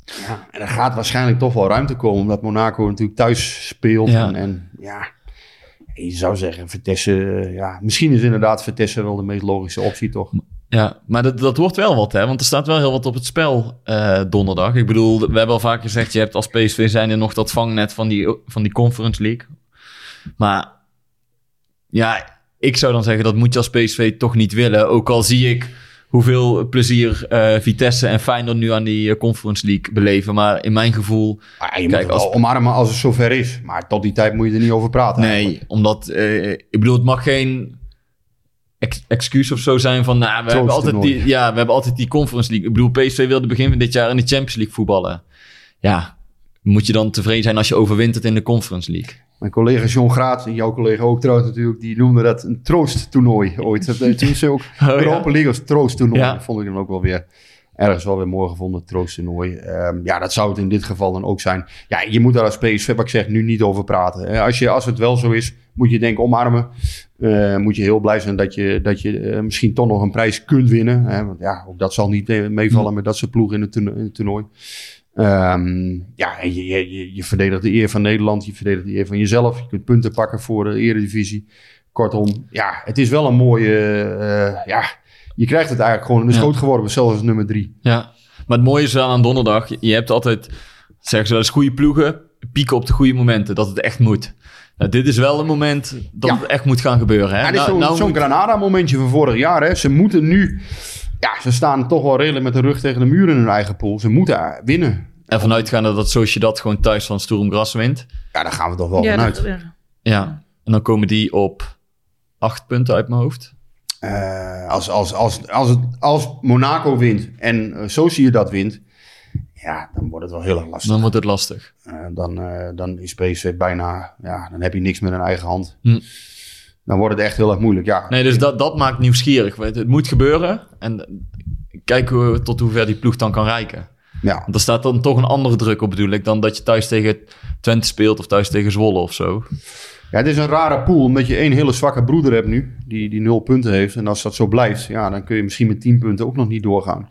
[0.04, 4.10] Ja, en er gaat waarschijnlijk toch wel ruimte komen, omdat Monaco natuurlijk thuis speelt.
[4.10, 4.26] Ja.
[4.26, 5.08] En, en ja,
[5.94, 10.08] je zou zeggen, Vitesse, eh, ja, misschien is inderdaad Vitesse wel de meest logische optie,
[10.08, 10.32] toch?
[10.74, 12.26] Ja, maar dat, dat wordt wel wat, hè?
[12.26, 14.74] Want er staat wel heel wat op het spel eh, donderdag.
[14.74, 16.12] Ik bedoel, we hebben al vaak gezegd...
[16.12, 19.46] je hebt als PSV zijn er nog dat vangnet van die, van die Conference League.
[20.36, 20.68] Maar
[21.90, 23.24] ja, ik zou dan zeggen...
[23.24, 24.88] dat moet je als PSV toch niet willen.
[24.88, 25.70] Ook al zie ik
[26.08, 28.56] hoeveel plezier eh, Vitesse en Feyenoord...
[28.56, 30.34] nu aan die eh, Conference League beleven.
[30.34, 31.40] Maar in mijn gevoel...
[31.58, 33.60] Maar je Kijk, moet als- omarmen als het zover is.
[33.64, 35.22] Maar tot die tijd moet je er niet over praten.
[35.22, 35.64] Nee, eigenlijk.
[35.70, 36.08] omdat...
[36.70, 37.80] ik bedoel, het mag geen...
[38.82, 41.96] ex- Excuus of zo zijn van, nou, we hebben, altijd die, ja, we hebben altijd
[41.96, 42.68] die Conference League.
[42.68, 45.22] Ik bedoel, PSV wilde begin van dit jaar in de Champions League voetballen.
[45.78, 46.16] Ja,
[46.62, 49.14] moet je dan tevreden zijn als je overwint het in de Conference League?
[49.38, 53.54] Mijn collega John Graat, en jouw collega ook trouwens natuurlijk, die noemde dat een troosttoernooi
[53.58, 53.86] ooit.
[53.86, 54.94] Dat is ook ja.
[54.94, 56.20] Europa League als troosttoernooi.
[56.20, 56.32] Ja.
[56.32, 57.26] Dat vond ik dan ook wel weer
[57.76, 59.54] ergens wel weer mooi gevonden, troosttoernooi.
[59.54, 61.64] Ehm, ja, dat zou het in dit geval dan ook zijn.
[61.88, 64.26] Ja, je moet daar als PSV, wat ik zeg, nu niet over praten.
[64.26, 66.68] Eh, als, je, als het wel zo is, moet je denk ik omarmen.
[67.18, 70.10] Eh, moet je heel blij zijn dat je, dat je eh, misschien toch nog een
[70.10, 71.04] prijs kunt winnen.
[71.04, 71.24] Hè?
[71.24, 74.04] Want ja, ook dat zal niet meevallen met dat soort ploegen in het toerno- in
[74.04, 74.44] het toernooi.
[75.14, 79.18] Ehm, ja, je, je, je, verdedigt de eer van Nederland, je verdedigt de eer van
[79.18, 79.58] jezelf.
[79.58, 81.46] Je kunt punten pakken voor de eredivisie.
[81.92, 83.68] Kortom, ja, het is wel een mooie...
[84.66, 84.84] ja,
[85.34, 86.38] je krijgt het eigenlijk gewoon in de Ja.
[86.40, 87.76] schoot geworden, zelfs als nummer drie.
[87.80, 88.10] Ja,
[88.46, 90.48] maar het mooie is wel aan donderdag, je hebt altijd,
[91.00, 92.20] zeggen ze wel eens, goede ploegen,
[92.52, 94.34] pieken op de goede momenten, dat het echt moet.
[94.76, 96.36] Nou, dit is wel een moment dat Ja.
[96.38, 97.30] het echt moet gaan gebeuren.
[97.36, 97.40] Hè?
[97.40, 99.62] Ja, dit is Nou- zo'n nou moet- Granada-momentje van vorig jaar.
[99.62, 99.74] Hè.
[99.74, 100.60] Ze moeten nu...
[101.20, 103.76] Ja, ze staan toch wel redelijk met de rug tegen de muur in hun eigen
[103.76, 103.98] pool.
[103.98, 105.06] Ze moeten eh, winnen.
[105.26, 108.06] En vanuitgaande dat Sociedad gewoon thuis van Sturm Gras wint.
[108.32, 109.34] Ja, daar gaan we toch wel ja, vanuit.
[109.34, 109.74] dat, ja.
[110.02, 111.76] Ja, en dan komen die op
[112.38, 113.54] acht punten uit mijn hoofd.
[114.02, 118.80] Eh, als, als, als, als, het, als Monaco wint en uh, Sociedad wint...
[119.54, 120.90] Ja, dan wordt het wel heel erg lastig.
[120.90, 121.74] Dan wordt het lastig.
[121.84, 124.14] Eh, dan, eh, dan is PSV bijna...
[124.22, 125.76] Ja, dan heb je niks met een eigen hand.
[125.82, 126.00] Hm.
[126.84, 127.86] Dan wordt het echt heel erg moeilijk.
[127.86, 129.56] Ja, Nee, dus dat, dat maakt nieuwsgierig.
[129.56, 130.60] Het het moet gebeuren.
[130.78, 131.26] En
[131.84, 133.88] kijken we tot hoe ver die ploeg dan kan reiken.
[134.22, 134.40] ja.
[134.42, 136.88] Want er staat dan toch een andere druk op, bedoel ik, dan dat je thuis
[136.88, 137.16] tegen
[137.60, 139.44] Twente speelt of thuis tegen Zwolle of zo.
[140.12, 143.10] Ja, het is een rare pool, omdat je één hele zwakke broeder hebt nu, die,
[143.10, 143.96] die nul punten heeft.
[143.96, 146.48] En als dat zo blijft, ja, dan kun je misschien met tien punten ook nog
[146.48, 147.08] niet doorgaan.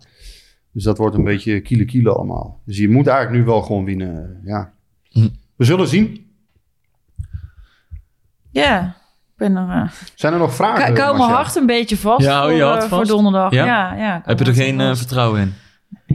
[0.72, 2.62] Dus dat wordt een beetje kiele kiele allemaal.
[2.66, 4.74] Dus je moet eigenlijk nu wel gewoon winnen, ja.
[5.10, 5.28] Hm.
[5.56, 6.30] We zullen zien.
[8.52, 8.86] Ja,
[9.32, 9.70] ik ben er...
[9.70, 10.92] eh, Zijn er nog vragen?
[10.92, 13.52] ik hou mijn hart een beetje vast, Ja, voor, je hart eh, voor donderdag.
[13.52, 13.66] Ja?
[13.96, 15.00] Ja, Heb je er geen eh, vast.
[15.00, 15.54] vertrouwen in?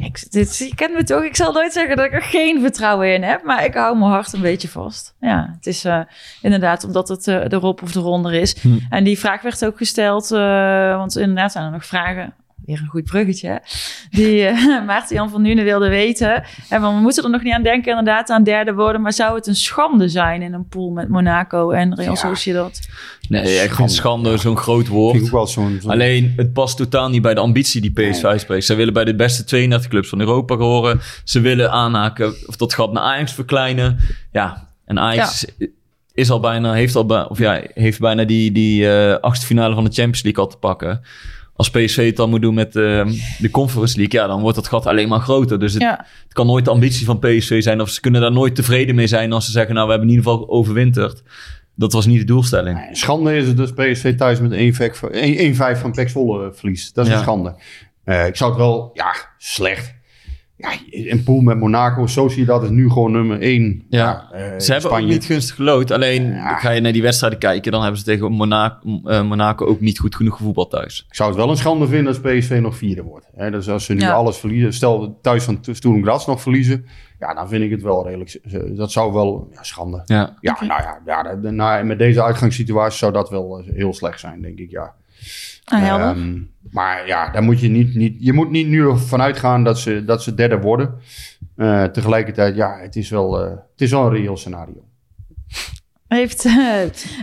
[0.01, 1.23] Ik, dit, je kent me toch?
[1.23, 3.43] Ik zal nooit zeggen dat ik er geen vertrouwen in heb.
[3.43, 5.15] Maar ik hou mijn hart een beetje vast.
[5.21, 6.01] Ja, het is uh,
[6.43, 8.61] inderdaad omdat het uh, erop of eronder is.
[8.61, 8.79] Hm.
[8.91, 10.31] En die vraag werd ook gesteld.
[10.31, 12.35] Uh, want inderdaad zijn er nog vragen
[12.67, 13.63] weer een goed bruggetje,
[14.11, 16.45] die uh, Maarten Jan van Nuenen wilde weten.
[16.69, 19.01] En we moeten er nog niet aan denken, inderdaad, aan derde worden.
[19.01, 22.15] Maar zou het een schande zijn in een pool met Monaco en Real ja.
[22.15, 22.81] Sociedad?
[23.29, 25.31] Nee, ik vind schande zo'n groot woord.
[25.31, 28.39] Wel zo'n, Alleen, het past totaal niet bij de ambitie die PSV nee.
[28.39, 28.65] spreekt.
[28.65, 31.01] Ze willen bij de beste 32 clubs van Europa horen.
[31.25, 33.99] Ze willen aanhaken of dat gat naar Ajax verkleinen.
[34.33, 35.45] Ja, en Ajax...
[35.59, 35.67] Ja.
[36.13, 39.85] Is al bijna, heeft al of ja, heeft bijna die, die uh, achtste finale van
[39.85, 41.03] de Champions League al te pakken
[41.57, 43.07] als PSV het dan moet doen met uh,
[43.39, 45.59] de Conference League, ja, dan wordt dat gat alleen maar groter.
[45.59, 46.07] Dus het, ja.
[46.25, 49.07] het, kan nooit de ambitie van PSV zijn, of ze kunnen daar nooit tevreden mee
[49.07, 51.23] zijn als ze zeggen, nou, we hebben in ieder geval overwinterd.
[51.75, 52.79] Dat was niet de doelstelling.
[52.79, 56.95] Nee, schande is het dus PSV thuis met 1-5 van Pek Zwolle verliest.
[56.95, 57.17] Dat is Ja.
[57.17, 57.55] een schande.
[58.05, 59.95] Eh, ik zou het wel, ja, slecht.
[60.59, 63.85] Ja, een pool met Monaco, Sociedad is nu gewoon nummer 1.
[63.89, 64.29] Ja.
[64.33, 65.91] eh, Ze hebben ook niet gunstig gelood.
[65.91, 66.57] Alleen Ja.
[66.59, 69.99] ga je naar die wedstrijden kijken, dan hebben ze tegen Monaco, eh, Monaco ook niet
[69.99, 71.05] goed genoeg gevoetbald thuis.
[71.09, 73.27] Ik zou het wel een schande vinden als PSV nog vierde wordt.
[73.35, 74.13] Hè, dus als ze nu Ja.
[74.13, 76.87] alles verliezen, stel thuis van Sturm Graz nog verliezen,
[77.19, 78.41] ja, dan vind ik het wel redelijk.
[78.77, 80.03] Dat zou wel ja, schande.
[80.05, 80.37] Ja.
[80.41, 84.43] Ja, nou ja, ja nou, met deze uitgangssituatie zou dat wel eh, heel slecht zijn,
[84.43, 84.71] denk ik.
[84.71, 84.95] Ja.
[85.75, 86.07] Helder.
[86.07, 89.79] Ehm, maar ja, daar moet je niet, niet, je moet niet nu vanuit gaan dat
[89.79, 90.95] ze, dat ze derde worden.
[91.57, 94.85] Eh, tegelijkertijd, ja, het is wel, eh, het is wel een reëel scenario.
[96.09, 96.53] Heeft eh,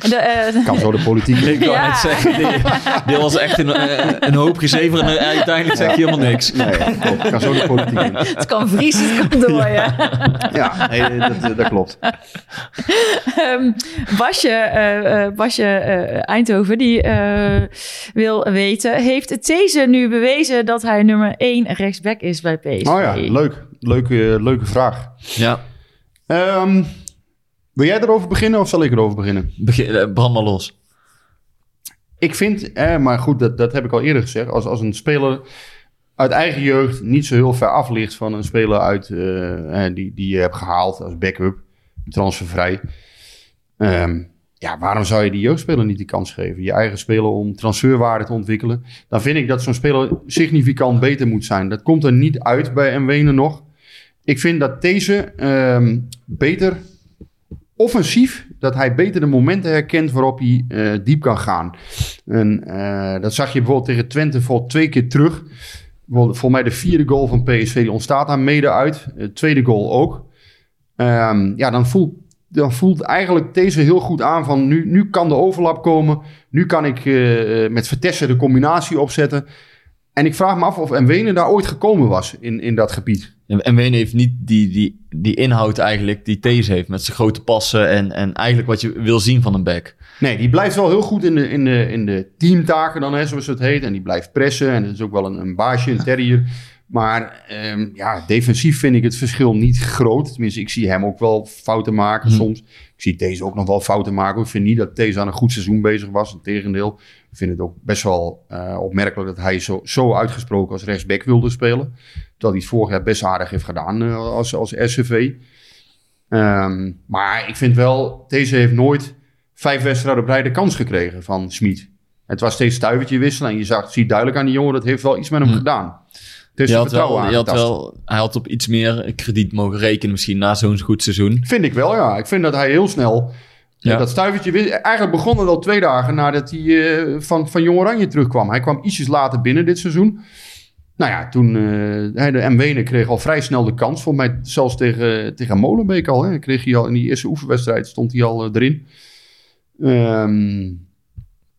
[0.09, 1.87] de, eh, Kan zo de politiek Ik wou Ja.
[1.87, 2.61] net zeggen, dit,
[3.05, 6.51] dit was echt een, eh, een hoop gezever en uiteindelijk zeg je helemaal niks.
[6.53, 7.29] Nee, klopt.
[7.29, 8.15] Kan zo de politiek in.
[8.35, 9.95] het kan vriezen, het kan door, ja.
[10.53, 11.97] Ja, nee, dat, dat klopt.
[13.37, 13.71] Ehm,
[14.17, 17.61] Basje, eh, eh, Basje eh, Eindhoven, die eh,
[18.13, 18.95] wil weten...
[19.01, 22.87] heeft These nu bewezen dat hij nummer 1 rechtsback is bij PSV?
[22.87, 23.63] Oh ja, leuk.
[23.79, 25.09] Leuke, leuke vraag.
[25.17, 25.59] Ja,
[26.27, 26.83] Ehm,
[27.73, 29.51] wil jij erover beginnen of zal ik erover beginnen?
[29.57, 30.81] begin, eh, brand maar los.
[32.17, 34.49] Ik vind, eh, maar goed, dat, dat heb ik al eerder gezegd.
[34.49, 35.41] Als, als een speler
[36.15, 40.13] uit eigen jeugd niet zo heel ver af ligt van een speler uit, eh, die,
[40.13, 41.57] die je hebt gehaald als backup,
[42.09, 42.79] transfervrij.
[43.77, 46.63] Ehm, ja, waarom zou je die jeugdspeler niet de kans geven?
[46.63, 48.83] Je eigen speler om transferwaarde te ontwikkelen.
[49.09, 51.69] Dan vind ik dat zo'n speler significant beter moet zijn.
[51.69, 53.63] Dat komt er niet uit bij Mwene nog.
[54.23, 56.77] Ik vind dat deze ehm, beter
[57.83, 61.75] offensief, dat hij beter de momenten herkent waarop hij eh, diep kan gaan.
[62.25, 65.43] En eh, dat zag je bijvoorbeeld tegen Twente voor twee keer terug.
[66.09, 69.07] Volgens mij de vierde goal van PSV die ontstaat daar mede uit.
[69.15, 70.25] De tweede goal ook.
[70.95, 72.13] Ehm, ja, dan voelt,
[72.47, 76.21] dan voelt eigenlijk deze heel goed aan van nu, nu kan de overlap komen.
[76.49, 79.45] Nu kan ik eh, met Vertessen de combinatie opzetten.
[80.13, 83.35] En ik vraag me af of Mwene daar ooit gekomen was in, in dat gebied.
[83.61, 87.41] En Wene heeft niet die, die, die inhoud eigenlijk die Thees heeft met zijn grote
[87.41, 89.95] passen en, en eigenlijk wat je wil zien van een back.
[90.19, 93.27] Nee, die blijft wel heel goed in de, in de, in de teamtaken dan, hè,
[93.27, 93.83] zoals het heet.
[93.83, 94.71] En die blijft pressen.
[94.71, 96.43] En dat is ook wel een, een baasje, een terrier.
[96.93, 100.31] Maar ehm, ja, defensief vind ik het verschil niet groot.
[100.31, 102.35] Tenminste, ik zie hem ook wel fouten maken Hm.
[102.35, 102.59] soms.
[102.59, 104.41] Ik zie deze ook nog wel fouten maken.
[104.41, 106.33] Ik vind niet dat deze aan een goed seizoen bezig was.
[106.33, 106.99] Integendeel,
[107.31, 111.23] ik vind het ook best wel eh, opmerkelijk dat hij zo, zo uitgesproken als rechtsback
[111.23, 111.93] wilde spelen.
[112.31, 115.31] Terwijl hij het vorig jaar best aardig heeft gedaan eh, als, als SCV.
[116.29, 119.15] Ehm, maar ik vind wel, deze heeft nooit
[119.53, 121.89] vijf wedstrijden op rij de kans gekregen van Smit.
[122.25, 125.03] Het was steeds stuivertje wisselen en je zag, ziet duidelijk aan die jongen, dat heeft
[125.03, 125.55] wel iets met hem Hm.
[125.57, 126.01] gedaan.
[126.55, 130.37] Zijn had wel, je had wel, hij had op iets meer krediet mogen rekenen misschien
[130.37, 131.37] na zo'n goed seizoen.
[131.41, 132.17] Vind ik wel, ja.
[132.17, 133.31] Ik vind dat hij heel snel
[133.77, 133.97] Ja.
[133.97, 134.69] dat stuivertje.
[134.69, 138.49] Eigenlijk begon het al twee dagen nadat hij eh, van, van Jong Oranje terugkwam.
[138.49, 140.19] Hij kwam ietsjes later binnen dit seizoen.
[140.97, 144.03] Nou ja, toen eh hij de Mwene kreeg al vrij snel de kans.
[144.03, 146.23] Volgens mij zelfs tegen, tegen Molenbeek al.
[146.23, 146.39] Hè.
[146.39, 148.85] Kreeg hij al in die eerste oefenwedstrijd stond hij al eh, erin.
[149.81, 150.71] Ehm,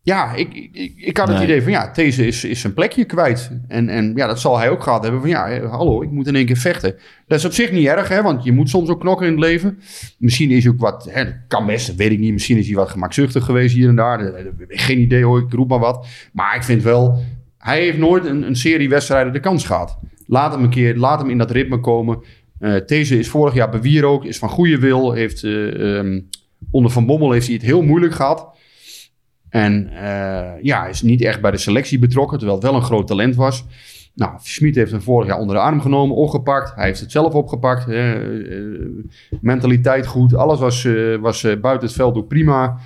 [0.05, 1.45] ja, ik, ik, ik had het Nee.
[1.45, 3.51] idee van ja, deze is, is zijn plekje kwijt.
[3.67, 6.27] En, en ja, dat zal hij ook gehad hebben van ja, eh, hallo, ik moet
[6.27, 6.95] in één keer vechten.
[7.27, 9.41] Dat is op zich niet erg, hè, want je moet soms ook knokken in het
[9.41, 9.79] leven.
[10.17, 12.31] Misschien is hij ook wat, hè, kan best, dat weet ik niet.
[12.33, 14.17] Misschien is hij wat gemakzuchtig geweest hier en daar.
[14.17, 16.07] Dat- dat- Geen idee hoor, ik roep maar wat.
[16.33, 17.19] Maar ik vind wel,
[17.57, 19.97] hij heeft nooit een, een serie wedstrijden de kans gehad.
[20.27, 22.19] Laat hem een keer, laat hem in dat ritme komen.
[22.59, 25.11] Eh deze is vorig jaar bewier ook, is van goede wil.
[25.11, 26.19] Heeft, eh, ehm,
[26.71, 28.47] onder Van Bommel heeft hij het heel moeilijk gehad.
[29.55, 33.07] En eh, ja, is niet echt bij de selectie betrokken, terwijl het wel een groot
[33.07, 33.65] talent was.
[34.13, 36.75] Nou, Schmid heeft hem vorig jaar onder de arm genomen, opgepakt.
[36.75, 37.85] Hij heeft het zelf opgepakt.
[37.85, 38.13] hè.
[38.43, 38.87] Eh,
[39.41, 40.35] mentaliteit goed.
[40.35, 42.77] Alles was, eh, was eh, buiten het veld ook prima.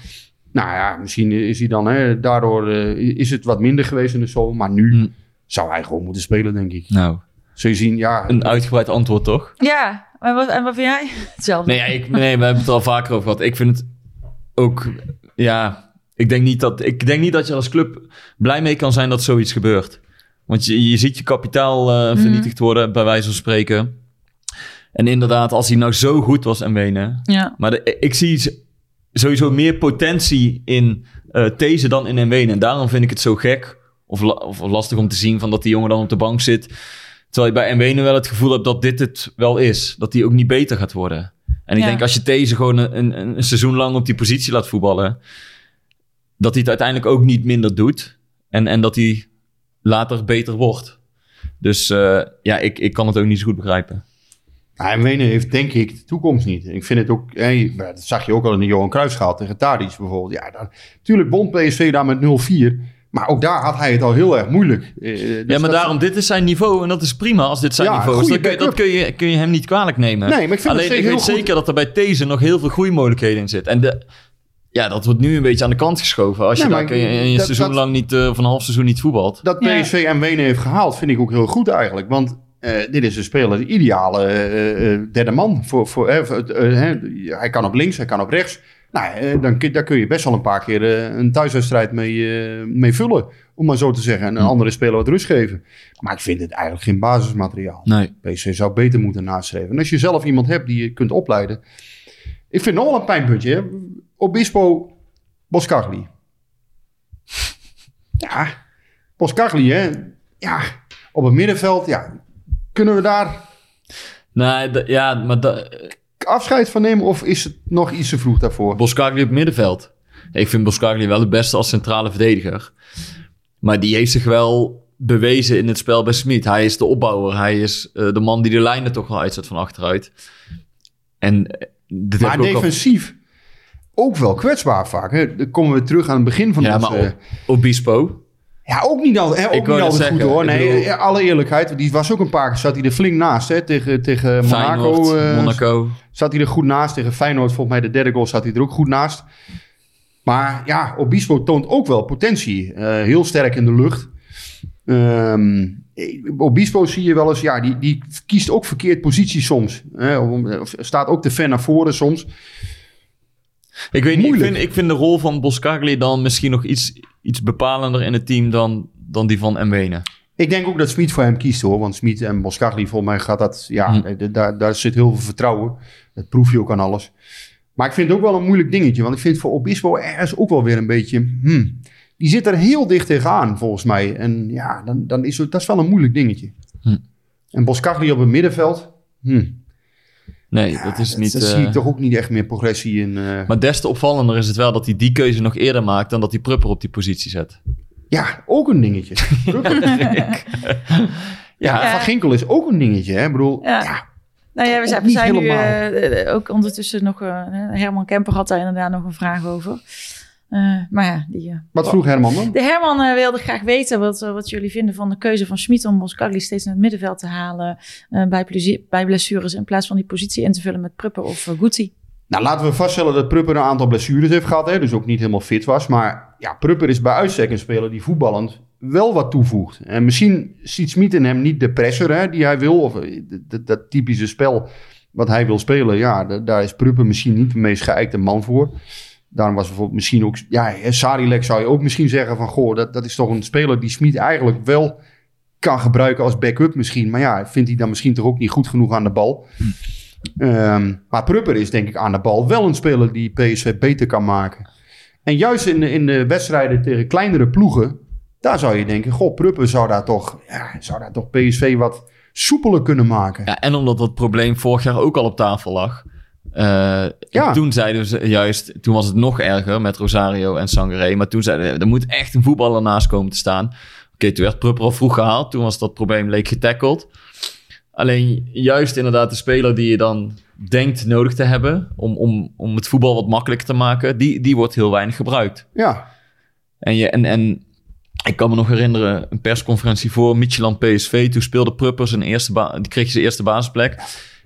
[0.52, 4.20] Nou ja, misschien is hij dan, hè, daardoor eh, is het wat minder geweest in
[4.20, 4.56] de zomer.
[4.56, 5.08] Maar nu Hm.
[5.46, 6.90] zou hij gewoon moeten spelen, denk ik.
[6.90, 7.18] Nou,
[7.54, 8.30] Zul je zien, ja...
[8.30, 9.54] Een uitgebreid antwoord, toch?
[9.58, 11.10] Ja, en wat, en wat vind jij?
[11.36, 11.72] Hetzelfde.
[11.72, 13.42] Nee, ja, ik, nee, we hebben het er al vaker over gehad.
[13.42, 13.88] Ik vind het
[14.56, 14.88] ook,
[15.36, 15.89] ja,
[16.20, 18.02] ik denk niet dat, ik denk niet dat je als club
[18.38, 20.00] blij mee kan zijn dat zoiets gebeurt.
[20.46, 23.98] Want je, je ziet je kapitaal eh, vernietigd worden, bij wijze van spreken.
[24.92, 27.20] En inderdaad, als hij nou zo goed was en wenen.
[27.24, 27.56] Ja.
[27.58, 28.64] Maar de- ik zie
[29.14, 32.52] sowieso meer potentie in eh These dan in Nwene.
[32.52, 35.50] En daarom vind ik het zo gek of, la- of lastig om te zien van
[35.52, 36.68] dat die jongen dan op de bank zit.
[37.30, 39.96] Terwijl je bij Nwene wel het gevoel hebt dat dit het wel is.
[39.98, 41.34] Dat die ook niet beter gaat worden.
[41.66, 41.90] En ik Ja.
[41.90, 45.18] denk als je These gewoon een, een, een seizoen lang op die positie laat voetballen...
[46.40, 48.20] dat hij het uiteindelijk ook niet minder doet.
[48.50, 49.26] En, en dat hij
[49.82, 51.00] later beter wordt.
[51.60, 54.04] Dus eh, ja, ik, ik kan het ook niet zo goed begrijpen.
[54.74, 56.68] Ja, en Wenen heeft denk ik de toekomst niet.
[56.68, 59.36] Ik vind het ook, hey, maar dat zag je ook al in de Johan Cruijffschaal
[59.36, 60.34] tegen Tadic bijvoorbeeld.
[60.44, 62.74] Ja, dan, natuurlijk won PSV daar met 0-4.
[63.10, 64.84] Maar ook daar had hij het al heel erg moeilijk.
[64.84, 67.76] Eh, dus ja, maar daarom, dit is zijn niveau en dat is prima als dit
[67.76, 68.40] zijn Ja, niveau is.
[68.40, 70.30] kun, dat kun je, kun je hem niet kwalijk nemen.
[70.30, 71.22] Nee, maar ik vind Alleen het ik weet goed.
[71.22, 73.68] zeker dat er bij These nog heel veel groeimogelijkheden in zit.
[73.68, 74.02] En de,
[74.72, 76.46] ja, dat wordt nu een beetje aan de kant geschoven.
[76.46, 78.86] Als je daar kun je dat- seizoen dat- lang niet, eh, of een half seizoen
[78.86, 79.40] niet voetbalt.
[79.44, 79.82] Dat Ja.
[79.82, 82.10] PSV en Wenen heeft gehaald, vind ik ook heel goed eigenlijk.
[82.10, 85.64] Want eh, dit is een speler, de ideale eh, eh, derde man.
[85.66, 86.18] Voor, voor, eh,
[86.50, 87.00] eh, eh,
[87.40, 88.60] hij kan op links, hij kan op rechts.
[88.92, 91.92] Nou, eh, dan, kun- daar kun je best wel een paar keer eh, een thuiswedstrijd
[91.92, 93.26] mee, eh, mee vullen.
[93.56, 94.28] Om maar zo te zeggen.
[94.28, 95.64] En een andere speler wat rust geven.
[96.00, 97.82] Maar ik vind het eigenlijk geen basismateriaal.
[97.84, 98.14] Nee.
[98.22, 99.70] PSV zou beter moeten nastreven.
[99.70, 101.60] En als je zelf iemand hebt die je kunt opleiden.
[102.50, 103.56] Ik vind nog wel een pijnpuntje.
[103.56, 103.64] hè.
[104.16, 104.92] Obispo
[105.48, 106.08] Boscagli.
[108.18, 108.66] Ja,
[109.18, 109.90] Boscagli, hè.
[110.38, 110.62] Ja,
[111.12, 112.24] op het middenveld, ja.
[112.74, 113.48] Kunnen we daar
[114.32, 115.68] Nee, ja, maar
[116.18, 118.76] afscheid van nemen of is het nog iets te vroeg daarvoor?
[118.76, 119.92] Boskagli op middenveld.
[120.32, 122.72] Ik vind Boskagli wel het beste als centrale verdediger.
[123.60, 126.46] Maar die heeft zich wel bewezen in het spel bij Smit.
[126.46, 127.38] Hij is de opbouwer.
[127.38, 130.12] Hij is eh, de man die de lijnen toch wel uitzet van achteruit.
[131.20, 133.16] En eh, dit maar ook defensief
[133.94, 135.12] ook wel kwetsbaar vaak.
[135.12, 135.36] Hè.
[135.36, 136.90] Dan komen we terug aan het begin van Ja, onze...
[136.92, 138.22] maar o- Obispo.
[138.64, 140.46] Ja, ook niet, al, hè, ook niet altijd goed hoor.
[140.46, 141.78] Nee, bedoel- ja, alle eerlijkheid.
[141.78, 143.50] Die was ook een paar keer, zat hij er flink naast.
[143.50, 145.04] Hè, tegen, tegen Monaco.
[145.04, 145.88] Feyenoord, eh, Monaco.
[146.12, 146.94] Zat hij er goed naast.
[146.96, 149.24] Tegen Feyenoord, volgens mij de derde goal, zat hij er ook goed naast.
[150.24, 152.74] Maar ja, Obispo toont ook wel potentie.
[152.74, 154.08] Eh, heel sterk in de lucht.
[154.90, 155.68] Ehm,
[156.38, 159.84] Obispo zie je wel eens, ja, die, die kiest ook verkeerd positie soms.
[159.96, 162.28] Hè, of- staat ook te ver naar voren soms.
[163.92, 167.00] Ik weet niet, ik vind, ik vind de rol van Boskagli dan misschien nog iets,
[167.22, 170.02] iets bepalender in het team dan, dan die van Mwene.
[170.36, 171.80] Ik denk ook dat Smit voor hem kiest hoor.
[171.80, 173.66] Want Smit en Boskagli, volgens mij gaat dat...
[173.68, 174.06] Ja, Hm.
[174.06, 175.76] eh, daar, daar zit heel veel vertrouwen.
[176.14, 177.12] Dat proef je ook aan alles.
[177.74, 179.02] Maar ik vind het ook wel een moeilijk dingetje.
[179.04, 181.38] Want ik vind voor Obispo ergens ook wel weer een beetje...
[181.42, 181.80] Hmm,
[182.20, 184.16] die zit er heel dicht tegenaan volgens mij.
[184.16, 186.52] En ja, dan, dan is het, dat is wel een moeilijk dingetje.
[186.82, 186.98] Hm.
[187.52, 188.92] En Boskagli op het middenveld...
[189.22, 189.58] Hmm,
[190.50, 191.32] Nee, dat is niet...
[191.34, 193.18] Daar eh, zie ik toch ook niet echt meer progressie in.
[193.18, 193.48] eh.
[193.48, 196.20] Maar des te opvallender is het wel dat hij die keuze nog eerder maakt dan
[196.22, 197.62] dat hij Prupper op die positie zet.
[198.08, 199.16] Ja, ook een dingetje.
[201.58, 203.14] ja, Van Ginkel is ook een dingetje.
[203.14, 203.26] Hè?
[203.26, 203.84] Ik bedoel, Ja.
[203.84, 204.08] ja.
[204.54, 207.22] Nou ja, we zijn, Ook we zijn nu eh, eh, ook ondertussen nog...
[207.22, 209.82] eh, Herman Kemper had daar inderdaad nog een vraag over.
[210.50, 211.50] Eh, maar ja, die...
[211.50, 212.52] eh, Wat vroeg Herman dan?
[212.52, 215.86] De Herman eh, wilde graag weten wat, wat jullie vinden van de keuze van Schmid
[215.86, 217.78] om Boskagli steeds naar het middenveld te halen
[218.30, 221.44] bij, plezier- bij blessures in plaats van die positie in te vullen met Prupper of
[221.60, 221.94] Guti.
[222.28, 224.70] Nou, laten we vaststellen dat Prupper een aantal blessures heeft gehad.
[224.70, 225.88] Hè, dus ook niet helemaal fit was.
[225.88, 229.80] Maar ja, Prupper is bij uitstek een speler die voetballend wel wat toevoegt.
[229.80, 232.82] En misschien ziet Smit in hem niet de presser hè, die hij wil.
[232.82, 232.94] Of
[233.48, 234.68] dat, dat typische spel
[235.12, 235.98] wat hij wil spelen.
[235.98, 238.70] Ja, da- daar is Prupper misschien niet de meest geëikte man voor.
[239.30, 240.38] Daarom was bijvoorbeeld misschien ook...
[240.50, 242.48] Ja, Sarilek zou je ook misschien zeggen van...
[242.48, 245.00] Goh, dat, dat is toch een speler die Smit eigenlijk wel
[245.60, 247.10] kan gebruiken als backup misschien.
[247.10, 249.46] Maar ja, vindt hij dan misschien toch ook niet goed genoeg aan de bal.
[250.38, 254.06] Ehm, maar Prupper is denk ik aan de bal wel een speler die PSV beter
[254.08, 254.70] kan maken.
[255.24, 258.00] En juist in, de- in de wedstrijden tegen kleinere ploegen...
[258.40, 259.12] daar zou je denken...
[259.12, 263.46] Goh, Prupper zou daar toch, ja, zou daar toch PSV wat soepeler kunnen maken.
[263.46, 266.04] Ja, en omdat dat probleem vorig jaar ook al op tafel lag.
[266.52, 267.54] Eh, Ja.
[267.54, 271.16] Toen zeiden ze juist, toen was het nog erger met Rosario en Sangaré.
[271.16, 273.74] Maar toen zeiden we, er moet echt een voetballer naast komen te staan.
[274.14, 275.52] Oké, toen werd Prupper al vroeg gehaald.
[275.52, 277.08] Toen was dat probleem leek getackled.
[277.92, 280.38] Alleen juist inderdaad de speler die je dan
[280.70, 281.88] denkt nodig te hebben...
[281.96, 284.18] om, om, om het voetbal wat makkelijker te maken...
[284.18, 285.66] die, die wordt heel weinig gebruikt.
[285.74, 286.08] Ja,
[286.80, 287.64] En, je, en, en
[288.26, 291.30] ik kan me nog herinneren, een persconferentie voor Midtjylland PSV.
[291.32, 293.96] Toen speelde Prupper zijn eerste ba- die kreeg zijn eerste basisplek.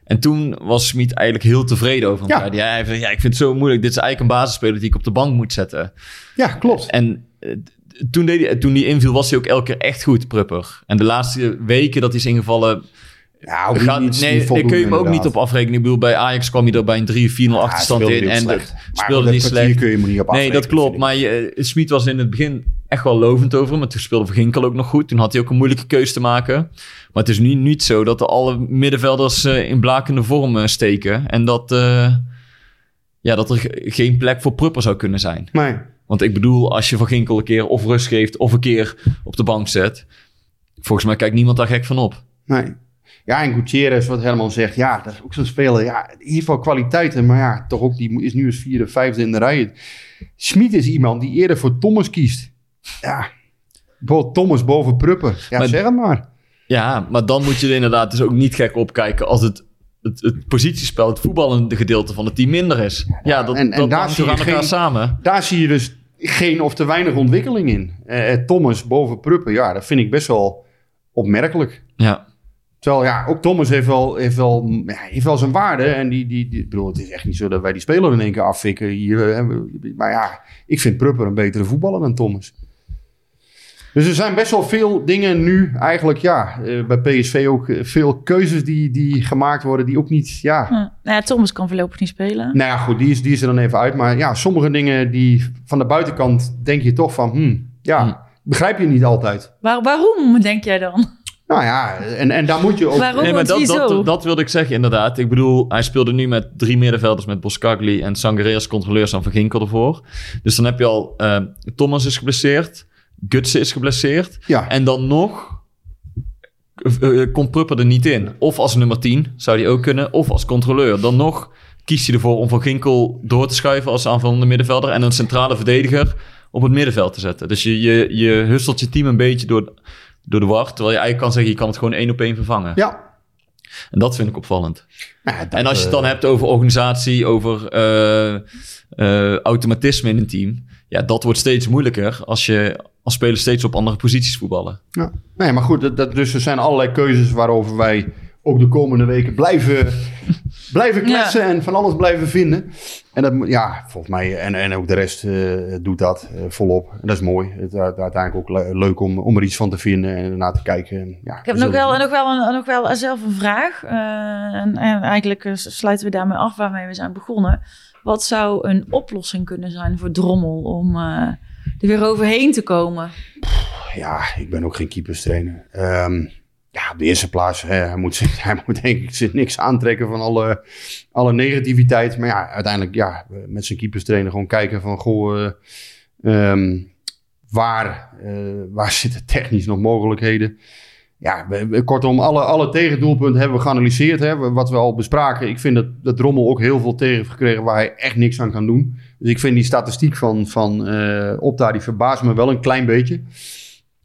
[0.06, 2.54] En toen was Smit eigenlijk heel tevreden over hem.
[2.54, 2.68] Ja.
[2.84, 3.82] Hij ja, ik vind het zo moeilijk.
[3.82, 5.94] Dit is eigenlijk een basisspeler die ik op de bank moet zetten.
[6.36, 6.90] ja klopt.
[6.90, 7.52] En eh,
[8.12, 10.82] toen, deed hij, toen hij inviel was hij ook elke keer echt goed, Prupper.
[10.86, 12.84] En de laatste weken dat hij is ingevallen...
[13.40, 15.74] Ja, Gaat, niet, niet nee, voldoende, kun je hem ook niet op afrekenen.
[15.74, 18.10] Ik bedoel, bij Ajax kwam hij er bij een 3-4-0 achterstand in.
[18.10, 18.68] niet En slecht.
[18.68, 19.76] dat Maar speelde niet slecht.
[19.76, 20.98] kun je hem niet op Nee, afrekenen, dat klopt.
[20.98, 22.64] Maar je, Smit was in het begin
[22.94, 23.78] echt wel lovend over.
[23.78, 25.08] Maar toen speelde Verginkel ook nog goed.
[25.08, 26.56] Toen had hij ook een moeilijke keus te maken.
[27.14, 31.28] Maar het is nu niet zo dat alle middenvelders eh, in blakende vorm eh, steken.
[31.28, 32.16] En dat, eh,
[33.20, 35.50] ja, dat er ge- geen plek voor Prupper zou kunnen zijn.
[35.52, 35.76] Nee.
[36.06, 38.38] Want ik bedoel, als je Verginkel een keer of rust geeft...
[38.38, 40.06] of een keer op de bank zet...
[40.82, 42.24] volgens mij kijkt niemand daar gek van op.
[42.46, 42.66] Nee.
[43.26, 45.84] Ja, en Gutierrez, wat Herman zegt, ja, dat is ook zo'n speler.
[45.84, 49.22] Ja, in ieder geval kwaliteiten, maar ja, toch ook, die is nu eens vierde, vijfde
[49.22, 49.72] in de rij.
[50.36, 52.52] Schmid is iemand die eerder voor Thomas kiest.
[53.02, 53.28] Ja,
[54.00, 55.36] bijvoorbeeld Thomas boven Pruppen.
[55.50, 56.30] Ja, Maar- zeg het maar.
[56.68, 59.28] Ja, maar dan moet je er inderdaad dus ook niet gek opkijken...
[59.28, 59.64] als het,
[60.02, 63.08] het, het positiespel, het voetballende gedeelte van het team minder is.
[63.24, 65.20] Ja, dat, en- en dat daar zie je aan elkaar geen- samen.
[65.22, 67.94] Daar zie je dus geen of te weinig ontwikkeling in.
[68.06, 70.66] Eh, eh, Thomas boven Pruppen, ja, dat vind ik best wel
[71.12, 71.84] opmerkelijk.
[71.96, 72.26] Ja.
[72.80, 75.84] Terwijl, ja, ook Thomas heeft wel, heeft wel, heeft wel zijn waarde.
[75.84, 78.32] En die, die, bedoel, het is echt niet zo dat wij die speler in één
[78.32, 78.88] keer afvikken.
[78.88, 79.46] Hier, eh,
[79.96, 82.54] maar ja, ik vind Prupper een betere voetballer dan Thomas.
[83.94, 87.84] Dus er zijn best wel veel dingen nu eigenlijk, ja, eh, bij PSV ook eh,
[87.84, 90.68] veel keuzes die, die gemaakt worden die ook niet, ja...
[90.70, 92.58] Nou ja, Thomas kan voorlopig niet spelen.
[92.58, 93.96] Nou ja, goed, die is, die is er dan even uit.
[93.96, 98.14] Maar ja, sommige dingen die van de buitenkant denk je toch van, hmm, ja, Hm.
[98.44, 99.52] begrijp je niet altijd.
[99.62, 101.22] Waar, waarom, denk jij dan?
[101.48, 102.98] Nou ja, en, en daar moet je ook...
[102.98, 103.24] Waarom?
[103.24, 105.18] Nee, maar dat, dat, dat wilde ik zeggen, inderdaad.
[105.18, 109.24] Ik bedoel, hij speelde nu met drie middenvelders met Boskagli en Sangaré als controleurs aan
[109.24, 110.02] Verginkel ervoor.
[110.44, 111.38] Dus dan heb je al, eh,
[111.76, 112.86] Thomas is geblesseerd,
[113.30, 114.38] Gutsen is geblesseerd.
[114.46, 114.70] Ja.
[114.70, 115.62] En dan nog
[116.76, 118.30] eh, eh, komt Prupper er niet in.
[118.40, 121.00] Of als nummer 10 zou die ook kunnen, of als controleur.
[121.00, 121.52] Dan nog
[121.86, 125.56] kiest hij ervoor om Van Ginkel door te schuiven als aanvallende middenvelder en een centrale
[125.56, 126.16] verdediger
[126.52, 127.48] op het middenveld te zetten.
[127.48, 129.74] Dus je, je, je hustelt je team een beetje door,
[130.24, 132.36] door de war, terwijl je eigenlijk kan zeggen, je kan het gewoon één op één
[132.36, 132.72] vervangen.
[132.76, 133.12] Ja.
[133.92, 134.86] En dat vind ik opvallend.
[135.24, 137.74] Ja, dat, en als je het dan eh, hebt over organisatie, over
[139.44, 143.76] automatisme in een team, ja, dat wordt steeds moeilijker als je als spelers steeds op
[143.76, 144.80] andere posities voetballen.
[144.92, 145.12] Ja.
[145.38, 148.14] Nee, maar goed, dat, dat, dus er zijn allerlei keuzes waarover wij
[148.46, 149.88] ook de komende weken blijven,
[150.74, 152.72] blijven kletsen en van alles blijven vinden.
[153.14, 156.42] En dat, moet- ja, volgens mij, en, en ook de rest eh, doet dat eh,
[156.50, 156.92] volop.
[156.92, 157.50] En dat is mooi.
[157.52, 160.54] Het is uiteindelijk ook le- leuk om, om er iets van te vinden en ernaar
[160.54, 161.00] te kijken.
[161.02, 163.84] En, ja, Ik heb nog wel, nog, wel een, nog wel zelf een vraag.
[163.84, 167.62] Eh, en, en eigenlijk eh, sluiten we daarmee af waarmee we zijn begonnen.
[168.04, 171.28] Wat zou een oplossing kunnen zijn voor Drommel om eh,
[171.84, 173.12] er weer overheen te komen?
[173.96, 175.68] Ja, ik ben ook geen keeperstrainer.
[175.72, 176.26] Ehm
[176.74, 180.22] ja, op de eerste plaats, hij, moet hij moet denk ik zich niks aantrekken van
[180.22, 180.66] alle,
[181.12, 182.18] alle negativiteit.
[182.18, 185.52] Maar ja, uiteindelijk, ja, met zijn keeperstrainer gewoon kijken van, goh, eh,
[186.52, 186.82] ehm,
[187.50, 188.34] waar, eh,
[188.70, 190.60] waar zitten technisch nog mogelijkheden?
[191.24, 195.50] Ja, we- kortom, alle, alle tegendoelpunten hebben we geanalyseerd, hè, wat we al bespraken.
[195.50, 198.42] Ik vind dat, dat Drommel ook heel veel tegen heeft gekregen waar hij echt niks
[198.42, 198.96] aan kan doen.
[199.20, 202.86] Dus ik vind die statistiek van, van eh, Opta, die verbaast me wel een klein
[202.86, 203.22] beetje.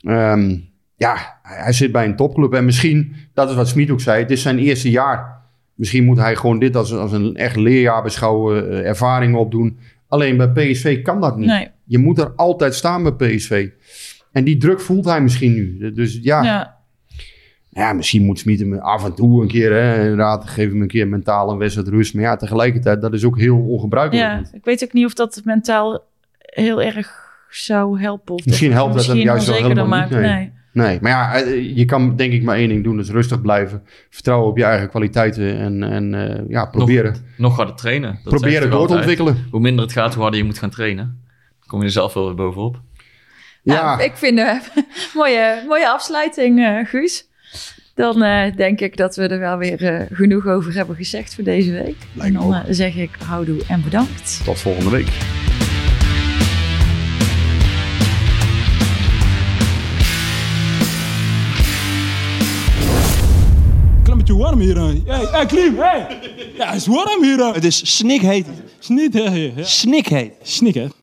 [0.01, 0.57] Ehm,
[0.97, 2.55] ja, hij zit bij een topclub.
[2.55, 5.37] En misschien, dat is wat Smit ook zei, het is zijn eerste jaar.
[5.75, 9.79] Misschien moet hij gewoon dit als, als een echt leerjaar beschouwen, eh, ervaringen opdoen.
[10.09, 11.47] Alleen bij PSV kan dat niet.
[11.49, 11.69] Nee.
[11.85, 13.69] Je moet er altijd staan bij PSV.
[14.33, 15.93] En die druk voelt hij misschien nu.
[15.93, 16.78] Dus ja, ja.
[17.79, 20.89] Ja, misschien moet Smit hem af en toe een keer, hè, inderdaad, geef hem een
[20.89, 22.15] keer mentaal een wedstrijd rust.
[22.15, 24.27] Maar ja, tegelijkertijd, dat is ook heel ongebruikelijk.
[24.27, 26.05] ja, ik weet ook niet of dat mentaal
[26.39, 28.35] heel erg zou helpen.
[28.35, 30.21] Of Misschien helpt dat hem juist wel helemaal niet, nee.
[30.21, 30.53] Nee.
[30.73, 32.97] Nee, maar ja, eh, je kan denk ik maar één ding doen.
[32.97, 33.83] Dus rustig blijven.
[34.11, 35.59] Vertrouwen op je eigen kwaliteiten.
[35.59, 38.19] En, en eh, ja, proberen, Nog harder trainen.
[38.25, 39.47] Dat proberen door te ontwikkelen.
[39.51, 41.05] Hoe minder het gaat, hoe harder je moet gaan trainen.
[41.59, 42.81] Dan kom je er zelf wel weer bovenop.
[43.63, 44.61] Ja, Ja, ik vind een
[45.15, 47.28] mooie, mooie afsluiting, eh, Guus.
[47.99, 51.45] Dan eh, denk ik dat we er wel weer eh, genoeg over hebben gezegd voor
[51.45, 51.97] deze week.
[52.13, 54.41] Lijkt en dan eh, zeg ik houdoe en bedankt.
[54.45, 55.09] tot volgende week.
[64.03, 64.77] Klein beetje warm hier.
[64.77, 66.07] Hey, hey, Klim, hey!
[66.57, 67.55] Ja, het is warm hier.
[67.55, 68.47] Het is snikheet.
[68.79, 70.33] Snikheet.
[70.43, 70.89] Snik, hè?